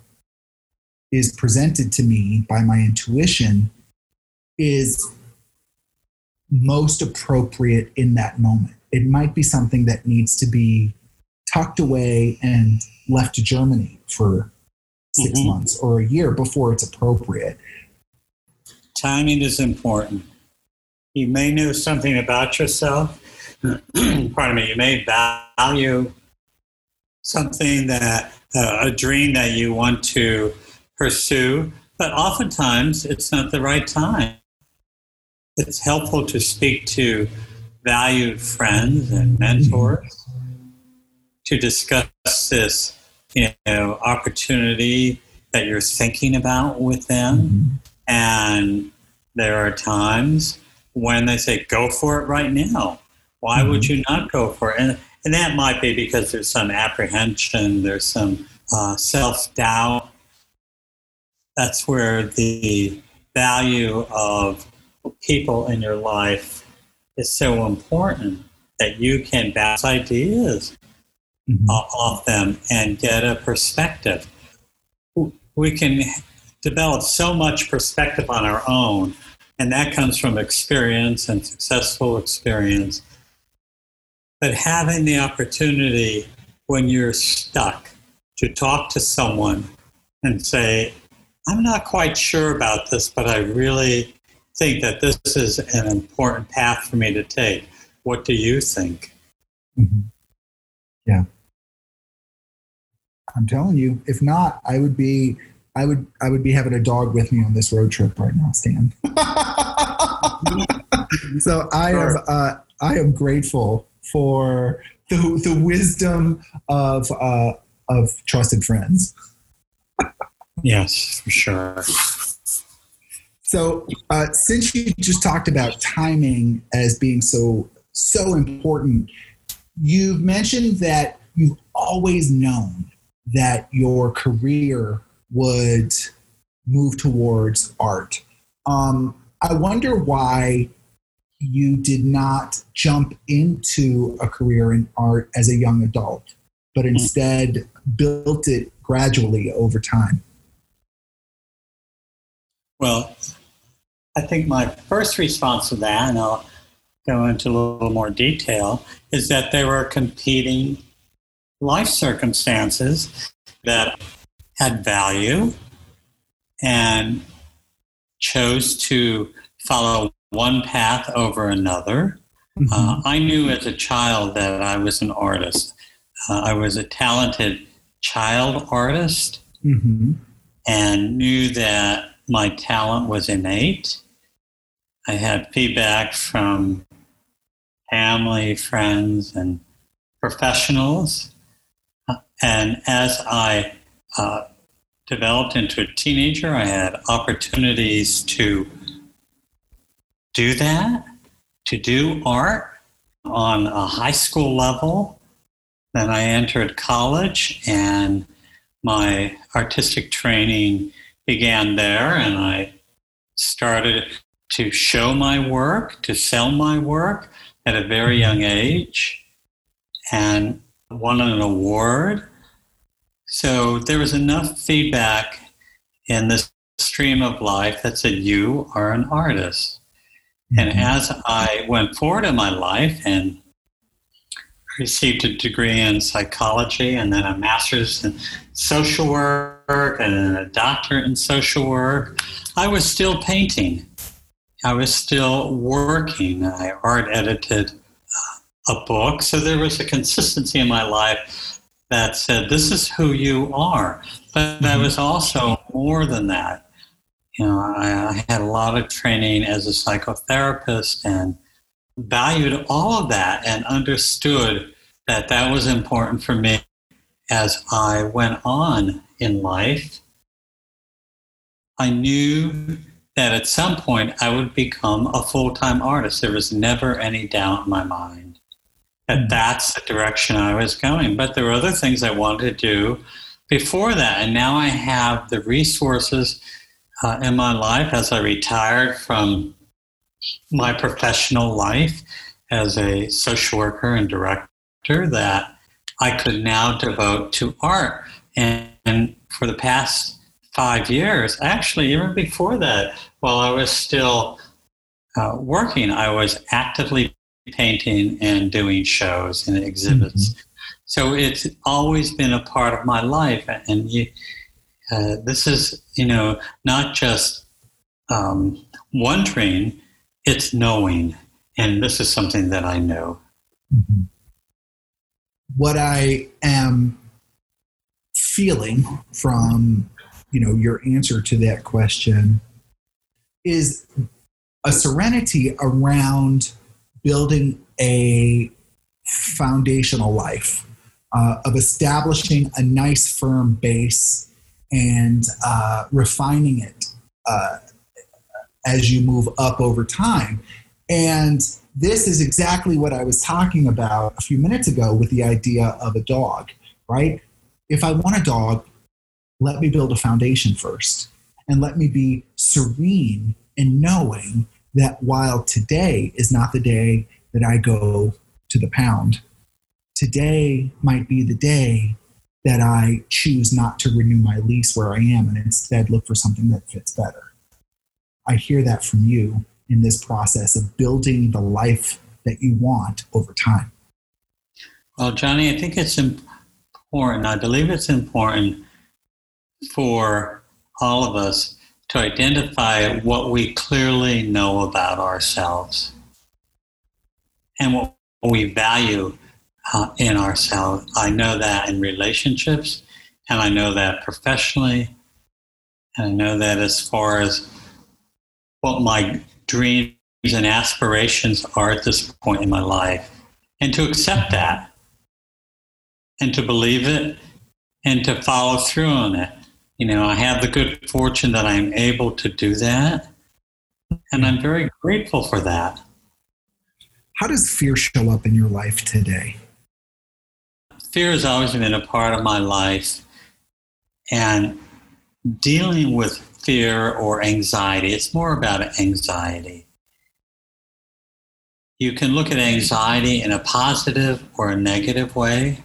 is 1.11 1.33
presented 1.33 1.91
to 1.93 2.03
me 2.03 2.45
by 2.49 2.61
my 2.61 2.79
intuition 2.79 3.69
is 4.57 5.13
most 6.49 7.01
appropriate 7.01 7.91
in 7.95 8.15
that 8.15 8.39
moment. 8.39 8.75
It 8.91 9.05
might 9.05 9.35
be 9.35 9.43
something 9.43 9.85
that 9.85 10.05
needs 10.05 10.35
to 10.37 10.47
be 10.47 10.93
tucked 11.53 11.79
away 11.79 12.39
and 12.41 12.81
left 13.07 13.35
to 13.35 13.43
germinate 13.43 13.99
for 14.07 14.51
6 15.13 15.39
mm-hmm. 15.39 15.47
months 15.47 15.79
or 15.79 15.99
a 15.99 16.05
year 16.05 16.31
before 16.31 16.73
it's 16.73 16.83
appropriate. 16.83 17.57
Timing 18.97 19.41
is 19.41 19.59
important. 19.59 20.23
You 21.15 21.27
may 21.27 21.49
know 21.49 21.71
something 21.71 22.17
about 22.17 22.59
yourself. 22.59 23.21
Pardon 23.63 24.55
me. 24.55 24.67
You 24.67 24.75
may 24.75 25.05
value 25.05 26.11
something 27.21 27.87
that 27.87 28.33
uh, 28.53 28.79
a 28.81 28.91
dream 28.91 29.33
that 29.33 29.51
you 29.53 29.73
want 29.73 30.03
to 30.03 30.53
pursue, 30.97 31.71
but 31.97 32.11
oftentimes 32.11 33.05
it's 33.05 33.31
not 33.31 33.51
the 33.51 33.61
right 33.61 33.87
time. 33.87 34.35
It's 35.55 35.79
helpful 35.79 36.25
to 36.25 36.39
speak 36.41 36.85
to 36.87 37.29
valued 37.85 38.41
friends 38.41 39.09
and 39.13 39.39
mentors 39.39 40.27
to 41.45 41.57
discuss 41.57 42.49
this, 42.49 42.99
you 43.33 43.47
know, 43.65 43.93
opportunity 44.03 45.21
that 45.53 45.65
you're 45.65 45.79
thinking 45.79 46.35
about 46.35 46.81
with 46.81 47.07
them. 47.07 47.79
And 48.05 48.91
there 49.33 49.65
are 49.65 49.71
times 49.71 50.59
when 50.95 51.25
they 51.25 51.37
say 51.37 51.65
go 51.65 51.89
for 51.89 52.21
it 52.21 52.25
right 52.25 52.51
now. 52.51 52.99
Why 53.41 53.59
mm-hmm. 53.59 53.69
would 53.69 53.87
you 53.87 54.03
not 54.09 54.31
go 54.31 54.51
for 54.51 54.71
it? 54.71 54.79
And, 54.79 54.97
and 55.23 55.33
that 55.33 55.55
might 55.55 55.81
be 55.81 55.93
because 55.93 56.31
there's 56.31 56.49
some 56.49 56.71
apprehension, 56.71 57.83
there's 57.83 58.05
some 58.05 58.47
uh, 58.73 58.95
self 58.95 59.53
doubt. 59.53 60.09
That's 61.55 61.87
where 61.87 62.23
the 62.23 63.01
value 63.33 64.05
of 64.09 64.65
people 65.21 65.67
in 65.67 65.81
your 65.81 65.95
life 65.95 66.65
is 67.17 67.31
so 67.31 67.65
important 67.65 68.43
that 68.79 68.99
you 68.99 69.23
can 69.23 69.51
bounce 69.51 69.85
ideas 69.85 70.77
mm-hmm. 71.49 71.69
off 71.69 72.25
them 72.25 72.57
and 72.71 72.99
get 72.99 73.23
a 73.23 73.35
perspective. 73.35 74.27
We 75.55 75.77
can 75.77 76.01
develop 76.61 77.03
so 77.03 77.33
much 77.33 77.69
perspective 77.69 78.29
on 78.29 78.45
our 78.45 78.63
own, 78.67 79.13
and 79.57 79.71
that 79.71 79.93
comes 79.93 80.17
from 80.17 80.37
experience 80.37 81.29
and 81.29 81.45
successful 81.45 82.17
experience. 82.17 83.01
But 84.41 84.53
having 84.53 85.05
the 85.05 85.19
opportunity 85.19 86.27
when 86.67 86.89
you're 86.89 87.13
stuck 87.13 87.89
to 88.37 88.49
talk 88.53 88.89
to 88.89 88.99
someone 88.99 89.63
and 90.23 90.45
say, 90.45 90.93
I'm 91.47 91.63
not 91.63 91.85
quite 91.85 92.17
sure 92.17 92.55
about 92.55 92.89
this, 92.89 93.09
but 93.09 93.27
I 93.29 93.37
really 93.37 94.15
think 94.57 94.81
that 94.81 94.99
this 94.99 95.19
is 95.35 95.59
an 95.59 95.87
important 95.87 96.49
path 96.49 96.89
for 96.89 96.95
me 96.95 97.13
to 97.13 97.23
take. 97.23 97.69
What 98.03 98.25
do 98.25 98.33
you 98.33 98.61
think? 98.61 99.13
Mm-hmm. 99.79 100.01
Yeah. 101.05 101.23
I'm 103.35 103.47
telling 103.47 103.77
you, 103.77 104.01
if 104.05 104.21
not, 104.21 104.61
I 104.65 104.79
would 104.79 104.95
be 104.95 105.37
I 105.75 105.85
would 105.85 106.07
I 106.21 106.29
would 106.29 106.43
be 106.43 106.53
having 106.53 106.73
a 106.73 106.79
dog 106.79 107.13
with 107.13 107.31
me 107.31 107.43
on 107.43 107.53
this 107.53 107.73
road 107.73 107.91
trip 107.91 108.17
right 108.17 108.33
now, 108.35 108.51
Stan. 108.51 108.93
so 111.39 111.67
I 111.73 111.91
am 111.91 112.15
uh, 112.27 112.55
I 112.81 112.97
am 112.97 113.11
grateful 113.11 113.87
for 114.11 114.81
the 115.09 115.17
the 115.17 115.61
wisdom 115.61 116.41
of 116.69 117.11
uh, 117.11 117.53
of 117.89 118.09
trusted 118.25 118.63
friends. 118.63 119.13
yes, 120.63 121.21
for 121.21 121.29
sure. 121.29 121.83
So, 123.41 123.87
uh, 124.09 124.31
since 124.31 124.73
you 124.73 124.91
just 124.97 125.21
talked 125.21 125.47
about 125.47 125.79
timing 125.79 126.63
as 126.73 126.97
being 126.97 127.21
so 127.21 127.69
so 127.91 128.33
important, 128.33 129.11
you've 129.79 130.21
mentioned 130.21 130.79
that 130.79 131.19
you've 131.35 131.57
always 131.73 132.31
known 132.31 132.91
that 133.33 133.67
your 133.71 134.11
career 134.11 135.01
would 135.31 135.93
move 136.67 136.97
towards 136.97 137.73
art. 137.79 138.23
Um, 138.65 139.15
I 139.41 139.53
wonder 139.53 139.95
why 139.95 140.69
you 141.39 141.77
did 141.77 142.03
not 142.03 142.63
jump 142.73 143.17
into 143.27 144.17
a 144.21 144.27
career 144.27 144.73
in 144.73 144.89
art 144.97 145.29
as 145.35 145.49
a 145.49 145.55
young 145.55 145.83
adult, 145.83 146.33
but 146.73 146.85
instead 146.85 147.67
built 147.95 148.47
it 148.47 148.71
gradually 148.81 149.51
over 149.51 149.79
time. 149.79 150.23
Well, 152.79 153.15
I 154.17 154.21
think 154.21 154.47
my 154.47 154.67
first 154.67 155.17
response 155.17 155.69
to 155.69 155.75
that, 155.77 156.09
and 156.09 156.17
I'll 156.17 156.45
go 157.07 157.25
into 157.25 157.49
a 157.49 157.51
little 157.51 157.89
more 157.89 158.09
detail, 158.09 158.85
is 159.11 159.27
that 159.29 159.51
there 159.51 159.67
were 159.67 159.83
competing 159.83 160.77
life 161.61 161.87
circumstances 161.87 163.33
that 163.63 163.99
had 164.57 164.83
value 164.83 165.51
and 166.61 167.21
chose 168.19 168.77
to 168.77 169.29
follow 169.67 170.13
one 170.29 170.61
path 170.61 171.09
over 171.15 171.47
another. 171.47 172.19
Mm-hmm. 172.57 172.73
Uh, 172.73 173.01
I 173.05 173.19
knew 173.19 173.49
as 173.49 173.65
a 173.65 173.73
child 173.73 174.35
that 174.35 174.61
I 174.61 174.77
was 174.77 175.01
an 175.01 175.11
artist. 175.11 175.73
Uh, 176.29 176.41
I 176.45 176.53
was 176.53 176.77
a 176.77 176.83
talented 176.83 177.65
child 178.01 178.67
artist 178.71 179.41
mm-hmm. 179.63 180.13
and 180.67 181.17
knew 181.17 181.49
that 181.49 182.15
my 182.29 182.49
talent 182.49 183.09
was 183.09 183.29
innate. 183.29 184.01
I 185.07 185.13
had 185.13 185.51
feedback 185.53 186.13
from 186.13 186.85
family, 187.91 188.55
friends, 188.55 189.35
and 189.35 189.59
professionals. 190.19 191.35
Uh, 192.07 192.15
and 192.41 192.81
as 192.87 193.21
I 193.27 193.75
uh, 194.17 194.45
developed 195.07 195.55
into 195.55 195.81
a 195.81 195.87
teenager, 195.87 196.53
I 196.55 196.65
had 196.65 197.01
opportunities 197.09 198.21
to 198.23 198.69
do 200.33 200.53
that, 200.55 201.05
to 201.65 201.77
do 201.77 202.21
art 202.25 202.71
on 203.23 203.67
a 203.67 203.87
high 203.87 204.11
school 204.11 204.55
level. 204.55 205.19
Then 205.93 206.09
I 206.09 206.23
entered 206.23 206.77
college 206.77 207.61
and 207.67 208.25
my 208.83 209.35
artistic 209.55 210.11
training 210.11 210.91
began 211.25 211.75
there, 211.75 212.15
and 212.15 212.37
I 212.37 212.75
started 213.35 214.05
to 214.51 214.69
show 214.71 215.15
my 215.15 215.39
work, 215.39 216.03
to 216.03 216.13
sell 216.13 216.51
my 216.51 216.77
work 216.77 217.31
at 217.65 217.75
a 217.75 217.87
very 217.87 218.19
young 218.19 218.43
age, 218.43 219.25
and 220.11 220.61
won 220.91 221.19
an 221.19 221.41
award. 221.41 222.29
So 223.27 223.79
there 223.79 223.99
was 223.99 224.13
enough 224.13 224.59
feedback 224.59 225.39
in 226.07 226.27
this 226.27 226.51
stream 226.77 227.21
of 227.21 227.41
life 227.41 227.81
that 227.83 227.97
said, 227.97 228.13
You 228.13 228.69
are 228.75 228.91
an 228.91 229.05
artist. 229.05 229.79
And 230.57 230.69
mm-hmm. 230.69 230.79
as 230.79 231.11
I 231.25 231.65
went 231.67 231.95
forward 231.95 232.25
in 232.25 232.35
my 232.35 232.49
life 232.49 233.01
and 233.05 233.41
received 234.79 235.23
a 235.25 235.35
degree 235.35 235.79
in 235.79 236.01
psychology 236.01 236.95
and 236.95 237.11
then 237.11 237.23
a 237.23 237.37
master's 237.37 238.03
in 238.03 238.19
social 238.53 239.07
work 239.07 239.99
and 239.99 240.13
then 240.13 240.35
a 240.35 240.45
doctorate 240.45 241.05
in 241.05 241.15
social 241.15 241.67
work, 241.67 242.19
I 242.55 242.67
was 242.67 242.89
still 242.89 243.21
painting. 243.21 243.89
I 244.63 244.73
was 244.73 244.93
still 244.93 245.55
working. 245.55 246.45
I 246.45 246.71
art 246.83 247.07
edited 247.11 247.71
uh, 247.71 248.75
a 248.75 248.85
book. 248.85 249.21
So 249.21 249.39
there 249.39 249.57
was 249.57 249.79
a 249.79 249.85
consistency 249.85 250.59
in 250.59 250.67
my 250.67 250.83
life 250.83 251.61
that 251.89 252.15
said, 252.15 252.49
This 252.49 252.71
is 252.71 252.89
who 252.89 253.13
you 253.13 253.53
are. 253.53 254.01
But 254.33 254.57
mm-hmm. 254.57 254.65
I 254.65 254.77
was 254.77 254.97
also 254.97 255.57
more 255.73 256.05
than 256.05 256.27
that 256.27 256.65
you 257.37 257.45
know, 257.45 257.59
I, 257.59 258.09
I 258.09 258.25
had 258.29 258.41
a 258.41 258.45
lot 258.45 258.77
of 258.77 258.87
training 258.87 259.43
as 259.43 259.67
a 259.67 259.71
psychotherapist 259.71 261.03
and 261.03 261.37
valued 261.97 262.65
all 262.69 263.03
of 263.03 263.09
that 263.09 263.45
and 263.45 263.65
understood 263.65 264.73
that 265.07 265.27
that 265.27 265.51
was 265.51 265.67
important 265.67 266.23
for 266.23 266.35
me 266.35 266.61
as 267.29 267.63
I 267.71 268.03
went 268.03 268.39
on 268.45 269.03
in 269.19 269.41
life. 269.41 269.99
I 271.77 271.89
knew 271.89 272.77
that 273.15 273.33
at 273.33 273.47
some 273.47 273.75
point 273.75 274.13
I 274.21 274.33
would 274.33 274.53
become 274.53 275.07
a 275.07 275.23
full 275.23 275.53
time 275.53 275.81
artist. 275.81 276.21
There 276.21 276.31
was 276.31 276.53
never 276.53 276.97
any 276.97 277.27
doubt 277.27 277.65
in 277.65 277.69
my 277.69 277.83
mind 277.83 278.24
that 279.07 279.19
hmm. 279.19 279.27
that's 279.27 279.73
the 279.73 279.81
direction 279.81 280.35
I 280.35 280.55
was 280.55 280.75
going. 280.75 281.15
But 281.15 281.35
there 281.35 281.45
were 281.45 281.51
other 281.51 281.71
things 281.71 282.03
I 282.03 282.11
wanted 282.11 282.57
to 282.57 282.67
do 282.67 283.03
before 283.49 283.93
that. 283.93 284.21
And 284.21 284.33
now 284.33 284.55
I 284.55 284.67
have 284.67 285.29
the 285.29 285.41
resources 285.41 286.41
uh, 287.03 287.19
in 287.21 287.35
my 287.35 287.53
life 287.53 287.93
as 287.93 288.11
I 288.11 288.19
retired 288.19 288.97
from 288.97 289.55
my 290.51 290.73
professional 290.73 291.55
life 291.55 292.01
as 292.51 292.77
a 292.77 293.09
social 293.09 293.59
worker 293.59 293.93
and 293.93 294.09
director 294.09 295.07
that 295.07 295.57
I 295.99 296.17
could 296.17 296.43
now 296.43 296.77
devote 296.77 297.33
to 297.33 297.55
art. 297.61 298.05
And, 298.35 298.69
and 298.85 299.15
for 299.29 299.45
the 299.45 299.53
past 299.53 300.17
five 300.53 300.89
years, 300.89 301.37
actually, 301.41 301.93
even 301.93 302.13
before 302.13 302.57
that, 302.57 302.97
while 303.19 303.39
I 303.39 303.51
was 303.51 303.69
still 303.69 304.39
uh, 305.17 305.37
working, 305.39 305.91
I 305.91 306.09
was 306.11 306.43
actively 306.51 307.15
painting 307.51 308.17
and 308.21 308.51
doing 308.51 308.83
shows 308.83 309.47
and 309.47 309.57
exhibits. 309.57 310.29
Mm-hmm. 310.29 310.39
So 310.85 311.13
it's 311.13 311.47
always 311.65 312.13
been 312.13 312.33
a 312.33 312.43
part 312.43 312.73
of 312.73 312.85
my 312.85 313.01
life. 313.01 313.45
And 313.47 313.89
you, 313.89 314.07
uh, 314.91 315.17
this 315.23 315.47
is, 315.47 315.81
you 315.95 316.05
know, 316.05 316.39
not 316.63 316.95
just 316.95 317.45
um, 318.09 318.65
wondering, 318.93 319.81
it's 320.25 320.53
knowing. 320.53 321.15
And 321.57 321.81
this 321.81 321.99
is 321.99 322.11
something 322.11 322.49
that 322.49 322.65
I 322.65 322.79
know. 322.79 323.19
Mm-hmm. 323.73 324.03
What 325.57 325.77
I 325.77 326.27
am 326.43 326.97
feeling 328.15 328.85
from, 329.13 329.89
you 330.31 330.39
know, 330.39 330.53
your 330.53 330.81
answer 330.85 331.21
to 331.21 331.37
that 331.37 331.63
question 331.63 332.41
is 333.43 333.85
a 334.65 334.71
serenity 334.71 335.55
around 335.61 336.51
building 337.05 337.63
a 337.79 338.51
foundational 339.05 340.11
life, 340.11 340.65
uh, 341.15 341.37
of 341.45 341.55
establishing 341.55 342.51
a 342.57 342.63
nice, 342.63 343.17
firm 343.17 343.53
base 343.53 344.29
and 344.71 345.23
uh, 345.45 345.85
refining 345.91 346.59
it 346.59 346.85
uh, 347.27 347.59
as 348.65 348.91
you 348.91 348.99
move 349.01 349.29
up 349.37 349.61
over 349.61 349.85
time. 349.85 350.41
And 350.89 351.39
this 351.75 352.07
is 352.07 352.21
exactly 352.21 352.77
what 352.77 352.91
I 352.91 353.03
was 353.03 353.21
talking 353.21 353.67
about 353.67 354.15
a 354.17 354.21
few 354.21 354.39
minutes 354.39 354.67
ago 354.67 354.93
with 354.93 355.11
the 355.11 355.23
idea 355.23 355.77
of 355.79 355.95
a 355.95 356.01
dog, 356.01 356.49
right? 356.89 357.21
If 357.69 357.83
I 357.83 357.91
want 357.91 358.17
a 358.17 358.23
dog, 358.23 358.65
let 359.39 359.59
me 359.59 359.69
build 359.69 359.91
a 359.91 359.95
foundation 359.95 360.55
first 360.55 361.09
and 361.47 361.61
let 361.61 361.77
me 361.77 361.87
be 361.87 362.23
serene 362.35 363.35
in 363.57 363.79
knowing 363.79 364.47
that 364.75 365.01
while 365.01 365.43
today 365.43 366.13
is 366.15 366.31
not 366.31 366.51
the 366.51 366.59
day 366.59 367.07
that 367.33 367.43
I 367.43 367.57
go 367.57 368.13
to 368.49 368.59
the 368.59 368.69
pound, 368.69 369.21
today 369.95 370.71
might 370.81 371.07
be 371.07 371.23
the 371.23 371.35
day 371.35 371.95
that 372.43 372.61
I 372.61 373.03
choose 373.09 373.51
not 373.51 373.79
to 373.79 373.89
renew 373.89 374.17
my 374.17 374.37
lease 374.37 374.77
where 374.77 374.93
I 374.93 374.99
am 374.99 375.27
and 375.29 375.37
instead 375.37 375.89
look 375.89 376.05
for 376.05 376.13
something 376.13 376.49
that 376.49 376.69
fits 376.69 376.93
better. 376.93 377.33
I 378.27 378.35
hear 378.35 378.61
that 378.63 378.83
from 378.83 378.99
you 379.05 379.45
in 379.69 379.81
this 379.81 380.03
process 380.03 380.55
of 380.55 380.77
building 380.77 381.31
the 381.31 381.41
life 381.41 381.99
that 382.23 382.41
you 382.41 382.55
want 382.55 383.05
over 383.13 383.33
time. 383.33 383.71
Well, 384.97 385.11
Johnny, 385.11 385.53
I 385.53 385.57
think 385.59 385.77
it's 385.77 385.97
important. 385.97 387.25
I 387.25 387.35
believe 387.35 387.69
it's 387.69 387.89
important 387.89 388.63
for 389.73 390.43
all 390.81 391.03
of 391.03 391.15
us 391.15 391.54
to 391.95 392.01
identify 392.01 392.99
what 392.99 393.31
we 393.31 393.53
clearly 393.53 394.21
know 394.23 394.67
about 394.67 394.99
ourselves 394.99 395.93
and 397.57 397.73
what 397.73 397.95
we 398.21 398.51
value 398.53 399.17
uh, 399.73 399.89
in 399.97 400.17
ourselves. 400.17 400.91
I 400.97 401.09
know 401.09 401.37
that 401.37 401.69
in 401.69 401.79
relationships, 401.79 402.83
and 403.29 403.39
I 403.39 403.47
know 403.47 403.73
that 403.73 404.03
professionally, 404.03 404.89
and 405.95 406.07
I 406.07 406.11
know 406.11 406.37
that 406.37 406.57
as 406.57 406.81
far 406.81 407.21
as 407.21 407.49
what 408.59 408.81
my 408.81 409.21
dreams 409.47 409.95
and 410.25 410.45
aspirations 410.45 411.45
are 411.55 411.71
at 411.71 411.85
this 411.85 412.11
point 412.11 412.41
in 412.41 412.49
my 412.49 412.61
life, 412.61 413.09
and 413.61 413.73
to 413.73 413.87
accept 413.87 414.31
that, 414.31 414.69
and 416.19 416.33
to 416.33 416.41
believe 416.41 416.89
it, 416.89 417.15
and 417.85 418.03
to 418.03 418.21
follow 418.21 418.57
through 418.57 418.89
on 418.89 419.15
it. 419.15 419.29
You 419.77 419.87
know, 419.87 420.05
I 420.05 420.15
have 420.15 420.41
the 420.41 420.47
good 420.47 420.89
fortune 420.89 421.33
that 421.33 421.45
I'm 421.45 421.73
able 421.73 422.11
to 422.11 422.29
do 422.29 422.55
that, 422.55 423.09
and 424.13 424.25
I'm 424.25 424.41
very 424.41 424.69
grateful 424.81 425.23
for 425.23 425.41
that. 425.41 425.81
How 427.17 427.27
does 427.27 427.53
fear 427.53 427.75
show 427.75 428.09
up 428.09 428.25
in 428.25 428.33
your 428.33 428.47
life 428.47 428.85
today? 428.85 429.35
Fear 430.91 431.11
has 431.11 431.25
always 431.25 431.51
been 431.51 431.73
a 431.73 431.85
part 431.85 432.13
of 432.13 432.23
my 432.23 432.37
life, 432.37 433.05
and 434.09 434.57
dealing 435.41 435.93
with 435.93 436.19
fear 436.19 436.91
or 436.91 437.21
anxiety, 437.21 437.93
it's 437.93 438.13
more 438.13 438.31
about 438.31 438.79
anxiety. 438.79 439.67
You 441.79 441.91
can 441.93 442.11
look 442.11 442.31
at 442.31 442.37
anxiety 442.37 443.21
in 443.21 443.33
a 443.33 443.39
positive 443.39 444.23
or 444.37 444.51
a 444.51 444.55
negative 444.55 445.17
way. 445.17 445.57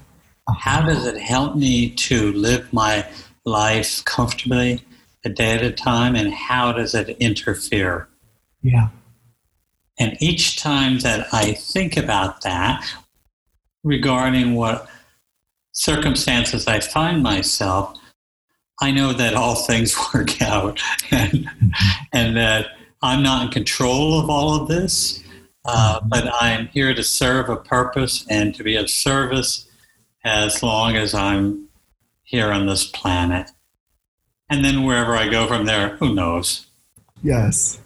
How 0.59 0.83
does 0.83 1.07
it 1.07 1.21
help 1.21 1.55
me 1.55 1.91
to 1.91 2.33
live 2.33 2.73
my 2.73 3.07
life 3.45 4.05
comfortably 4.05 4.83
a 5.25 5.29
day 5.29 5.53
at 5.53 5.63
a 5.63 5.71
time, 5.71 6.17
and 6.17 6.33
how 6.33 6.73
does 6.73 6.95
it 6.95 7.17
interfere? 7.19 8.09
Yeah. 8.63 8.89
And 9.99 10.17
each 10.21 10.61
time 10.61 11.01
that 11.01 11.29
I 11.33 11.53
think 11.53 11.97
about 11.97 12.41
that 12.43 12.87
regarding 13.85 14.55
what 14.55 14.89
circumstances 15.73 16.67
I 16.67 16.81
find 16.81 17.23
myself, 17.23 17.99
I 18.81 18.91
know 18.93 19.13
that 19.13 19.35
all 19.35 19.55
things 19.55 19.95
work 20.15 20.41
out 20.41 20.81
and, 21.11 21.47
and 22.13 22.37
that 22.37 22.69
I'm 23.03 23.23
not 23.23 23.47
in 23.47 23.51
control 23.51 24.19
of 24.19 24.31
all 24.31 24.61
of 24.61 24.69
this, 24.69 25.23
uh, 25.67 26.01
but 26.09 26.29
I'm 26.41 26.69
here 26.69 26.95
to 26.95 27.03
serve 27.03 27.49
a 27.49 27.57
purpose 27.57 28.25
and 28.29 28.55
to 28.55 28.65
be 28.65 28.77
of 28.77 28.89
service 28.89 29.69
as 30.25 30.63
long 30.63 30.97
as 30.97 31.15
I'm 31.15 31.70
here 32.31 32.53
on 32.53 32.67
this 32.67 32.87
planet. 32.87 33.51
And 34.49 34.65
then 34.65 34.85
wherever 34.85 35.15
I 35.15 35.29
go 35.29 35.47
from 35.47 35.67
there, 35.67 35.97
who 35.97 36.15
knows? 36.15 36.67
Yes 37.23 37.81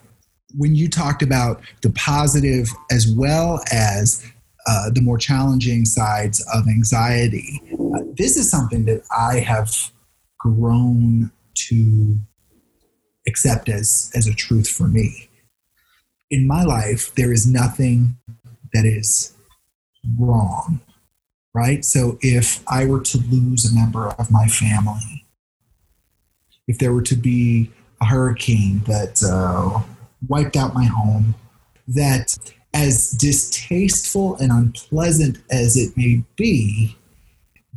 when 0.57 0.75
you 0.75 0.89
talked 0.89 1.23
about 1.23 1.61
the 1.83 1.91
positive 1.91 2.69
as 2.91 3.11
well 3.11 3.61
as 3.73 4.25
uh, 4.67 4.91
the 4.91 5.01
more 5.01 5.19
challenging 5.19 5.85
sides 5.85 6.45
of 6.55 6.67
anxiety, 6.69 7.61
uh, 7.73 8.01
this 8.17 8.37
is 8.37 8.51
something 8.51 8.85
that 8.87 9.03
I 9.17 9.41
have 9.41 9.91
grown 10.39 11.31
to 11.55 12.17
accept 13.27 13.69
as, 13.69 14.11
as 14.15 14.27
a 14.27 14.35
truth 14.35 14.69
for 14.69 14.87
me. 14.87 15.29
In 16.31 16.47
my 16.47 16.63
life, 16.63 17.15
there 17.15 17.33
is 17.33 17.47
nothing 17.47 18.17
that 18.73 18.85
is 18.85 19.35
wrong, 20.19 20.81
right? 21.55 21.85
So 21.85 22.19
if 22.21 22.63
I 22.69 22.85
were 22.85 23.01
to 23.01 23.19
lose 23.19 23.71
a 23.71 23.75
member 23.75 24.09
of 24.09 24.31
my 24.31 24.47
family, 24.47 25.25
if 26.67 26.79
there 26.79 26.93
were 26.93 27.03
to 27.03 27.17
be 27.17 27.71
a 28.01 28.07
hurricane 28.07 28.83
that 28.87 29.23
uh, 29.23 29.81
wiped 30.29 30.57
out 30.57 30.75
my 30.75 30.85
home, 30.85 31.35
that 31.87 32.37
as 32.75 33.11
distasteful 33.11 34.37
and 34.37 34.51
unpleasant 34.51 35.39
as 35.51 35.77
it 35.77 35.97
may 35.97 36.25
be, 36.37 36.97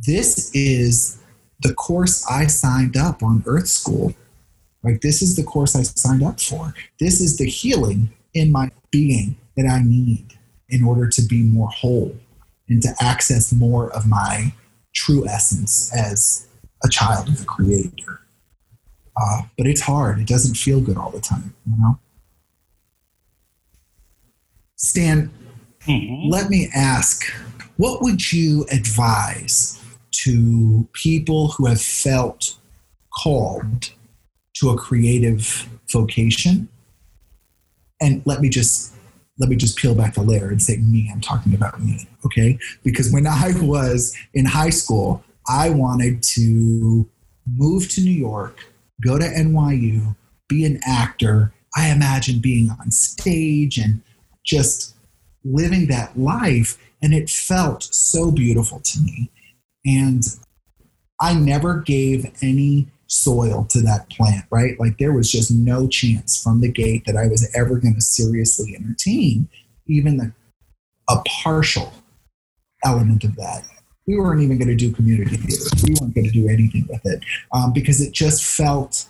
this 0.06 0.50
is 0.54 1.20
the 1.60 1.74
course 1.74 2.26
I 2.28 2.46
signed 2.46 2.96
up 2.96 3.22
on 3.22 3.44
Earth 3.46 3.68
School. 3.68 4.14
Like, 4.82 5.00
this 5.00 5.22
is 5.22 5.36
the 5.36 5.42
course 5.42 5.76
I 5.76 5.82
signed 5.82 6.22
up 6.22 6.40
for. 6.40 6.72
This 6.98 7.20
is 7.20 7.36
the 7.36 7.46
healing 7.46 8.10
in 8.34 8.50
my 8.50 8.70
being 8.90 9.36
that 9.56 9.66
I 9.66 9.82
need 9.82 10.34
in 10.68 10.84
order 10.84 11.08
to 11.08 11.22
be 11.22 11.42
more 11.42 11.68
whole 11.68 12.16
and 12.68 12.82
to 12.82 12.94
access 13.00 13.52
more 13.52 13.90
of 13.92 14.06
my 14.06 14.52
true 14.94 15.26
essence 15.26 15.92
as 15.94 16.46
a 16.84 16.88
child 16.88 17.28
of 17.28 17.38
the 17.38 17.44
Creator. 17.44 18.20
Uh, 19.20 19.42
but 19.56 19.66
it's 19.66 19.80
hard. 19.80 20.20
It 20.20 20.26
doesn't 20.26 20.54
feel 20.54 20.80
good 20.80 20.96
all 20.96 21.10
the 21.10 21.20
time, 21.20 21.54
you 21.66 21.76
know? 21.78 21.98
Stan, 24.76 25.30
mm-hmm. 25.86 26.30
let 26.30 26.50
me 26.50 26.68
ask 26.74 27.24
what 27.78 28.02
would 28.02 28.32
you 28.32 28.64
advise 28.70 29.80
to 30.10 30.88
people 30.92 31.48
who 31.48 31.66
have 31.66 31.80
felt 31.80 32.56
called 33.22 33.90
to 34.54 34.70
a 34.70 34.76
creative 34.76 35.68
vocation? 35.90 36.68
And 38.00 38.22
let 38.24 38.40
me 38.40 38.48
just 38.48 38.94
let 39.38 39.48
me 39.48 39.56
just 39.56 39.76
peel 39.76 39.94
back 39.94 40.14
the 40.14 40.22
layer 40.22 40.48
and 40.48 40.62
say 40.62 40.76
me 40.78 41.10
i'm 41.12 41.20
talking 41.20 41.54
about 41.54 41.80
me 41.80 42.08
okay 42.24 42.58
because 42.84 43.12
when 43.12 43.26
i 43.26 43.52
was 43.60 44.16
in 44.34 44.44
high 44.44 44.70
school 44.70 45.22
i 45.48 45.70
wanted 45.70 46.22
to 46.22 47.08
move 47.56 47.88
to 47.88 48.00
new 48.00 48.10
york 48.10 48.58
go 49.02 49.18
to 49.18 49.24
nyu 49.24 50.14
be 50.48 50.64
an 50.64 50.80
actor 50.86 51.52
i 51.76 51.88
imagined 51.88 52.42
being 52.42 52.70
on 52.80 52.90
stage 52.90 53.78
and 53.78 54.02
just 54.44 54.96
living 55.44 55.86
that 55.86 56.18
life. 56.18 56.78
And 57.02 57.14
it 57.14 57.30
felt 57.30 57.82
so 57.82 58.30
beautiful 58.30 58.80
to 58.80 59.00
me. 59.00 59.30
And 59.86 60.22
I 61.20 61.34
never 61.34 61.80
gave 61.80 62.30
any 62.42 62.88
soil 63.08 63.66
to 63.70 63.80
that 63.80 64.08
plant, 64.10 64.44
right? 64.50 64.78
Like 64.78 64.98
there 64.98 65.12
was 65.12 65.30
just 65.30 65.50
no 65.50 65.88
chance 65.88 66.40
from 66.40 66.60
the 66.60 66.70
gate 66.70 67.04
that 67.06 67.16
I 67.16 67.26
was 67.26 67.50
ever 67.54 67.78
going 67.78 67.94
to 67.94 68.00
seriously 68.00 68.76
entertain 68.76 69.48
even 69.86 70.18
the, 70.18 70.32
a 71.08 71.16
partial 71.42 71.92
element 72.84 73.24
of 73.24 73.34
that. 73.36 73.64
We 74.06 74.16
weren't 74.16 74.42
even 74.42 74.58
going 74.58 74.68
to 74.68 74.76
do 74.76 74.92
community 74.92 75.36
theater. 75.36 75.64
We 75.86 75.94
weren't 76.00 76.14
going 76.14 76.26
to 76.26 76.32
do 76.32 76.48
anything 76.48 76.86
with 76.88 77.04
it 77.04 77.22
um, 77.52 77.72
because 77.72 78.00
it 78.00 78.12
just 78.12 78.44
felt 78.44 79.06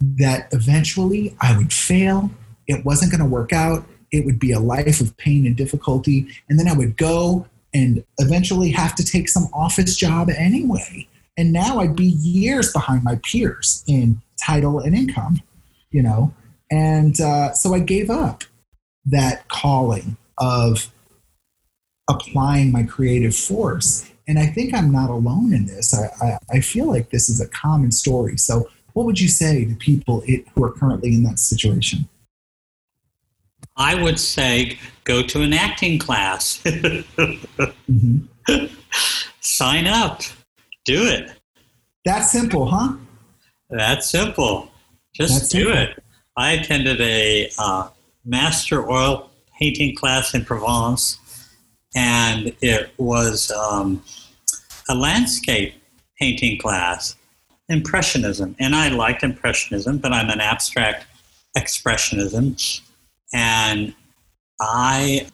that 0.00 0.48
eventually 0.52 1.36
I 1.40 1.56
would 1.56 1.72
fail 1.72 2.30
it 2.66 2.84
wasn't 2.84 3.12
going 3.12 3.20
to 3.20 3.26
work 3.26 3.52
out. 3.52 3.86
It 4.12 4.24
would 4.24 4.38
be 4.38 4.52
a 4.52 4.60
life 4.60 5.00
of 5.00 5.16
pain 5.16 5.46
and 5.46 5.56
difficulty. 5.56 6.28
And 6.48 6.58
then 6.58 6.68
I 6.68 6.72
would 6.72 6.96
go 6.96 7.46
and 7.74 8.04
eventually 8.18 8.70
have 8.72 8.94
to 8.96 9.04
take 9.04 9.28
some 9.28 9.48
office 9.52 9.96
job 9.96 10.30
anyway. 10.30 11.06
And 11.36 11.52
now 11.52 11.80
I'd 11.80 11.96
be 11.96 12.06
years 12.06 12.72
behind 12.72 13.04
my 13.04 13.20
peers 13.22 13.84
in 13.86 14.22
title 14.42 14.78
and 14.78 14.94
income, 14.94 15.42
you 15.90 16.02
know? 16.02 16.32
And 16.70 17.20
uh, 17.20 17.52
so 17.52 17.74
I 17.74 17.80
gave 17.80 18.10
up 18.10 18.44
that 19.04 19.48
calling 19.48 20.16
of 20.38 20.92
applying 22.08 22.72
my 22.72 22.82
creative 22.82 23.36
force. 23.36 24.10
And 24.28 24.38
I 24.38 24.46
think 24.46 24.74
I'm 24.74 24.90
not 24.90 25.10
alone 25.10 25.52
in 25.52 25.66
this. 25.66 25.94
I, 25.94 26.10
I, 26.20 26.38
I 26.56 26.60
feel 26.60 26.86
like 26.86 27.10
this 27.10 27.28
is 27.28 27.40
a 27.40 27.48
common 27.48 27.92
story. 27.92 28.36
So, 28.36 28.68
what 28.92 29.04
would 29.06 29.20
you 29.20 29.28
say 29.28 29.64
to 29.66 29.74
people 29.74 30.22
who 30.54 30.64
are 30.64 30.72
currently 30.72 31.14
in 31.14 31.22
that 31.24 31.38
situation? 31.38 32.08
I 33.76 34.02
would 34.02 34.18
say 34.18 34.78
go 35.04 35.22
to 35.22 35.42
an 35.42 35.52
acting 35.52 35.98
class. 35.98 36.62
mm-hmm. 36.64 38.18
Sign 39.40 39.86
up. 39.86 40.22
Do 40.86 41.06
it. 41.06 41.32
That 42.04 42.20
simple, 42.20 42.66
huh? 42.66 42.96
That's 43.68 44.08
simple. 44.08 44.70
Just 45.12 45.34
That's 45.34 45.48
do 45.48 45.64
simple. 45.64 45.82
it. 45.82 46.02
I 46.36 46.52
attended 46.52 47.00
a 47.00 47.50
uh, 47.58 47.88
master 48.24 48.88
oil 48.88 49.30
painting 49.58 49.96
class 49.96 50.34
in 50.34 50.44
Provence, 50.44 51.18
and 51.94 52.54
it 52.60 52.92
was 52.98 53.50
um, 53.50 54.02
a 54.88 54.94
landscape 54.94 55.74
painting 56.18 56.58
class, 56.58 57.16
Impressionism. 57.68 58.54
And 58.60 58.76
I 58.76 58.88
liked 58.88 59.24
Impressionism, 59.24 59.98
but 59.98 60.12
I'm 60.12 60.30
an 60.30 60.40
abstract 60.40 61.06
expressionism. 61.56 62.80
And 63.32 63.94
I 64.60 65.26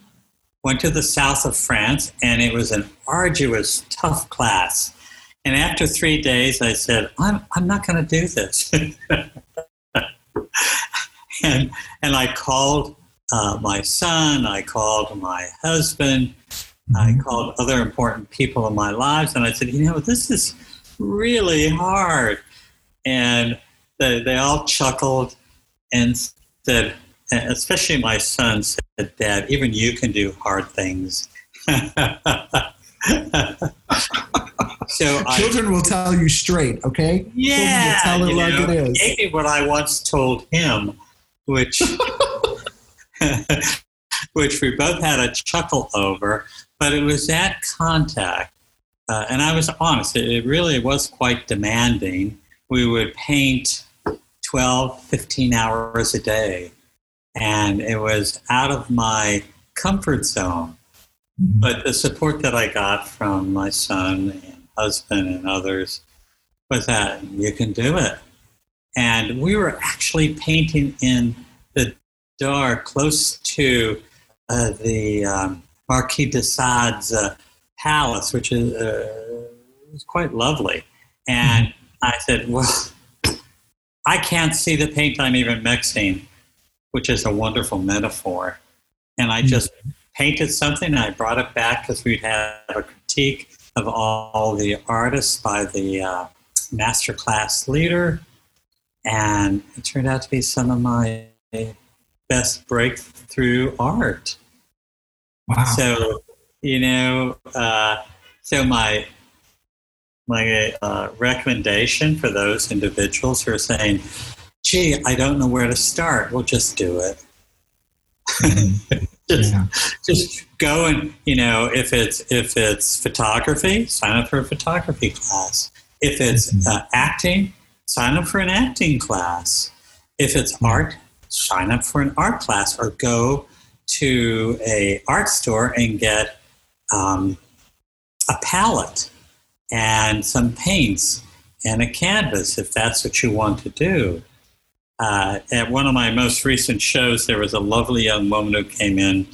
went 0.65 0.81
to 0.81 0.91
the 0.91 1.03
south 1.03 1.45
of 1.45 1.57
France, 1.57 2.13
and 2.23 2.41
it 2.41 2.55
was 2.55 2.73
an 2.73 2.89
arduous, 3.07 3.85
tough 3.91 4.31
class. 4.31 4.95
And 5.45 5.57
after 5.57 5.87
three 5.87 6.23
days, 6.23 6.63
I 6.63 6.73
said, 6.73 7.11
I'm, 7.19 7.45
I'm 7.53 7.67
not 7.67 7.87
going 7.87 8.05
to 8.05 8.21
do 8.21 8.29
this. 8.29 8.73
and, 11.43 11.71
and 12.03 12.17
I 12.17 12.33
called 12.33 12.97
uh, 13.33 13.59
my 13.61 13.83
son, 13.83 14.47
I 14.47 14.63
called 14.63 15.21
my 15.21 15.49
husband, 15.63 16.35
I 16.95 17.11
mm-hmm. 17.11 17.21
called 17.21 17.55
other 17.59 17.81
important 17.81 18.31
people 18.31 18.67
in 18.69 18.75
my 18.75 18.91
lives, 18.91 19.35
and 19.35 19.45
I 19.45 19.53
said, 19.53 19.69
you 19.69 19.85
know, 19.85 19.99
this 19.99 20.31
is 20.31 20.55
really 20.99 21.69
hard. 21.69 22.39
And 23.05 23.59
they, 23.99 24.23
they 24.23 24.37
all 24.37 24.65
chuckled 24.65 25.37
and 25.93 26.17
said, 26.65 26.95
especially 27.33 27.99
my 27.99 28.19
son 28.19 28.63
said, 28.63 28.81
Dad, 29.19 29.51
even 29.51 29.73
you 29.73 29.97
can 29.97 30.13
do 30.13 30.33
hard 30.41 30.69
things. 30.69 31.29
so 34.93 35.23
children 35.37 35.67
I, 35.67 35.71
will 35.71 35.83
tell 35.83 36.15
you 36.15 36.29
straight, 36.29 36.85
okay? 36.85 37.27
Yeah, 37.35 37.99
tell 38.03 38.23
it 38.25 38.35
like 38.35 38.55
know, 38.55 38.65
it 38.65 38.91
is. 38.91 39.01
Maybe 39.01 39.33
what 39.33 39.47
I 39.47 39.67
once 39.67 40.03
told 40.03 40.47
him, 40.51 40.99
which 41.47 41.83
which 44.33 44.61
we 44.61 44.77
both 44.77 45.01
had 45.03 45.21
a 45.21 45.33
chuckle 45.33 45.91
over, 45.95 46.47
but 46.79 46.93
it 46.93 47.03
was 47.03 47.27
that 47.27 47.63
contact, 47.77 48.55
uh, 49.09 49.27
and 49.29 49.43
I 49.43 49.55
was 49.55 49.69
honest. 49.81 50.17
It, 50.17 50.31
it 50.31 50.47
really 50.47 50.79
was 50.79 51.07
quite 51.07 51.47
demanding. 51.47 52.39
We 52.69 52.87
would 52.87 53.15
paint 53.15 53.85
12, 54.53 55.03
15 55.05 55.55
hours 55.55 56.15
a 56.15 56.21
day 56.21 56.73
and 57.35 57.81
it 57.81 57.99
was 57.99 58.41
out 58.51 58.71
of 58.71 58.91
my 58.91 59.43
comfort 59.75 60.25
zone. 60.25 60.77
Mm-hmm. 61.41 61.61
But 61.61 61.85
the 61.85 61.95
support 61.95 62.43
that 62.43 62.55
I 62.55 62.73
got 62.73 63.09
from 63.09 63.53
my 63.53 63.71
son 63.71 64.43
and 64.47 64.62
husband 64.77 65.29
and 65.29 65.49
others 65.49 66.03
was 66.71 66.87
that 66.87 67.23
you 67.25 67.53
can 67.53 67.73
do 67.73 67.97
it. 67.97 68.19
And 68.97 69.41
we 69.41 69.57
were 69.57 69.79
actually 69.83 70.35
painting 70.35 70.95
in 71.01 71.35
the 71.75 71.95
dark 72.39 72.85
close 72.85 73.39
to 73.39 74.01
uh, 74.49 74.71
the 74.71 75.25
um, 75.25 75.63
Marquis 75.89 76.27
de 76.27 76.43
Sade's 76.43 77.13
uh, 77.13 77.35
palace, 77.79 78.33
which 78.33 78.53
is 78.53 78.75
uh, 78.75 79.49
quite 80.07 80.35
lovely. 80.35 80.85
And 81.29 81.69
mm-hmm. 81.69 82.05
I 82.05 82.19
said, 82.19 82.49
Well, 82.49 82.71
I 84.07 84.19
can't 84.19 84.55
see 84.55 84.77
the 84.77 84.89
paint 84.89 85.21
I'm 85.21 85.37
even 85.37 85.63
mixing 85.63 86.27
which 86.93 87.11
is 87.11 87.27
a 87.27 87.33
wonderful 87.33 87.79
metaphor. 87.79 88.59
And 89.19 89.33
I 89.33 89.41
hmm. 89.43 89.49
just 89.49 89.73
painted 90.15 90.53
something 90.53 90.89
and 90.89 90.99
I 90.99 91.11
brought 91.11 91.39
it 91.39 91.53
back 91.55 91.83
because 91.83 92.05
we'd 92.05 92.21
have 92.21 92.61
a 92.69 92.83
critique 92.83 93.51
of 93.77 93.89
all 93.89 94.55
the 94.55 94.77
artists 94.87 95.41
by 95.41 95.65
the 95.65 96.03
uh, 96.03 96.27
masterclass 96.73 97.69
leader. 97.69 98.21
And 99.05 99.63
it 99.77 99.85
turned 99.85 100.07
out 100.07 100.23
to 100.23 100.31
be 100.31 100.41
some 100.41 100.71
of 100.71 100.81
my 100.81 101.27
best 102.29 102.67
breakthrough 102.67 103.75
art. 103.79 104.37
Wow. 105.49 105.65
So, 105.77 106.23
you 106.61 106.81
know, 106.81 107.37
uh, 107.55 107.97
so 108.43 108.65
my 108.65 109.07
my 110.29 110.73
uh, 110.81 111.11
recommendation 111.19 112.17
for 112.17 112.31
those 112.31 112.71
individuals 112.71 113.43
who 113.43 113.53
are 113.53 113.59
saying, 113.59 114.01
gee, 114.63 114.97
I 115.05 115.15
don't 115.15 115.39
know 115.39 115.49
where 115.49 115.67
to 115.67 115.77
start. 115.77 116.31
Well, 116.31 116.45
just 116.45 116.77
do 116.77 117.01
it. 117.01 117.25
Just, 119.31 119.53
yeah. 119.53 119.67
just 120.07 120.47
go 120.59 120.87
and 120.87 121.15
you 121.25 121.37
know 121.37 121.71
if 121.73 121.93
it's 121.93 122.21
if 122.31 122.57
it's 122.57 123.01
photography, 123.01 123.87
sign 123.87 124.17
up 124.17 124.29
for 124.29 124.39
a 124.39 124.45
photography 124.45 125.11
class. 125.11 125.71
If 126.01 126.21
it's 126.21 126.53
mm-hmm. 126.53 126.69
uh, 126.69 126.85
acting, 126.93 127.53
sign 127.87 128.17
up 128.17 128.27
for 128.27 128.39
an 128.39 128.49
acting 128.49 128.99
class. 128.99 129.71
If 130.19 130.37
it's 130.37 130.61
art, 130.63 130.97
sign 131.29 131.71
up 131.71 131.85
for 131.85 132.01
an 132.01 132.13
art 132.17 132.41
class 132.41 132.79
or 132.79 132.91
go 132.91 133.47
to 133.87 134.59
a 134.67 135.03
art 135.09 135.29
store 135.29 135.75
and 135.77 135.99
get 135.99 136.39
um, 136.93 137.37
a 138.29 138.35
palette 138.43 139.11
and 139.71 140.25
some 140.25 140.53
paints 140.53 141.23
and 141.65 141.83
a 141.83 141.87
canvas 141.87 142.59
if 142.59 142.73
that's 142.73 143.05
what 143.05 143.23
you 143.23 143.31
want 143.31 143.61
to 143.61 143.69
do. 143.71 144.23
Uh, 145.03 145.41
at 145.51 145.69
one 145.69 145.85
of 145.85 145.93
my 145.93 146.13
most 146.13 146.45
recent 146.45 146.81
shows, 146.81 147.27
there 147.27 147.39
was 147.39 147.53
a 147.53 147.59
lovely 147.59 148.05
young 148.05 148.31
woman 148.31 148.55
who 148.55 148.63
came 148.63 149.01
in, 149.01 149.27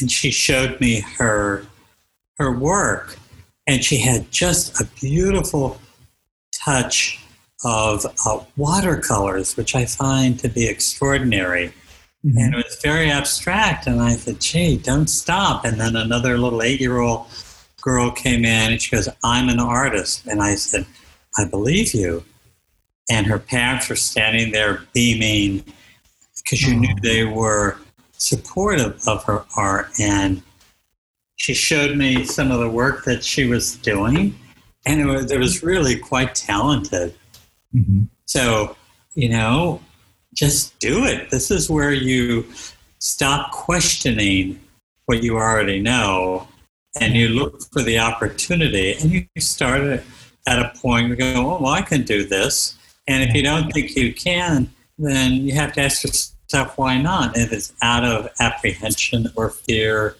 and 0.00 0.10
she 0.10 0.32
showed 0.32 0.80
me 0.80 1.04
her 1.18 1.64
her 2.36 2.50
work, 2.50 3.16
and 3.68 3.84
she 3.84 3.98
had 3.98 4.28
just 4.32 4.80
a 4.80 4.84
beautiful 5.00 5.80
touch 6.52 7.20
of 7.64 8.04
uh, 8.26 8.40
watercolors, 8.56 9.56
which 9.56 9.76
I 9.76 9.84
find 9.84 10.36
to 10.40 10.48
be 10.48 10.66
extraordinary. 10.66 11.72
Mm-hmm. 12.24 12.38
And 12.38 12.54
it 12.54 12.64
was 12.64 12.78
very 12.82 13.10
abstract. 13.10 13.86
And 13.86 14.00
I 14.00 14.12
said, 14.12 14.40
gee, 14.40 14.78
don't 14.78 15.08
stop. 15.08 15.64
And 15.64 15.80
then 15.80 15.94
another 15.94 16.38
little 16.38 16.62
eight 16.62 16.80
year 16.80 16.98
old 16.98 17.26
girl 17.80 18.10
came 18.10 18.44
in 18.44 18.72
and 18.72 18.82
she 18.82 18.94
goes, 18.94 19.08
I'm 19.22 19.48
an 19.48 19.60
artist. 19.60 20.26
And 20.26 20.42
I 20.42 20.56
said, 20.56 20.86
I 21.36 21.44
believe 21.44 21.94
you 21.94 22.24
and 23.10 23.26
her 23.26 23.38
parents 23.38 23.88
were 23.88 23.96
standing 23.96 24.52
there 24.52 24.82
beaming 24.92 25.64
because 26.36 26.62
you 26.62 26.74
knew 26.76 26.94
they 27.02 27.24
were 27.24 27.78
supportive 28.12 29.00
of 29.06 29.24
her 29.24 29.44
art. 29.56 29.88
And 30.00 30.42
she 31.36 31.54
showed 31.54 31.96
me 31.96 32.24
some 32.24 32.50
of 32.50 32.60
the 32.60 32.68
work 32.68 33.04
that 33.04 33.24
she 33.24 33.46
was 33.46 33.76
doing 33.76 34.34
and 34.86 35.00
it 35.00 35.06
was, 35.06 35.30
it 35.30 35.38
was 35.38 35.62
really 35.62 35.96
quite 35.96 36.34
talented. 36.34 37.14
Mm-hmm. 37.74 38.04
so 38.24 38.74
you 39.14 39.28
know 39.28 39.82
just 40.34 40.78
do 40.78 41.04
it. 41.04 41.30
This 41.30 41.50
is 41.50 41.68
where 41.68 41.92
you 41.92 42.46
stop 42.98 43.50
questioning 43.52 44.58
what 45.04 45.22
you 45.22 45.36
already 45.36 45.80
know 45.80 46.48
and 46.98 47.14
you 47.14 47.28
look 47.28 47.60
for 47.70 47.82
the 47.82 47.98
opportunity. 47.98 48.94
And 48.94 49.12
you 49.12 49.26
start 49.38 50.02
at 50.48 50.58
a 50.58 50.72
point 50.78 51.10
where 51.10 51.18
you 51.18 51.34
go 51.34 51.56
oh, 51.56 51.62
well 51.62 51.72
i 51.72 51.82
can 51.82 52.02
do 52.02 52.24
this 52.24 52.77
and 53.08 53.24
if 53.24 53.34
you 53.34 53.42
don't 53.42 53.72
think 53.72 53.96
you 53.96 54.14
can, 54.14 54.70
then 54.98 55.32
you 55.32 55.54
have 55.54 55.72
to 55.72 55.80
ask 55.80 56.04
yourself 56.04 56.76
why 56.76 57.00
not. 57.00 57.36
If 57.36 57.52
it's 57.52 57.72
out 57.82 58.04
of 58.04 58.28
apprehension 58.38 59.32
or 59.34 59.50
fear 59.50 60.16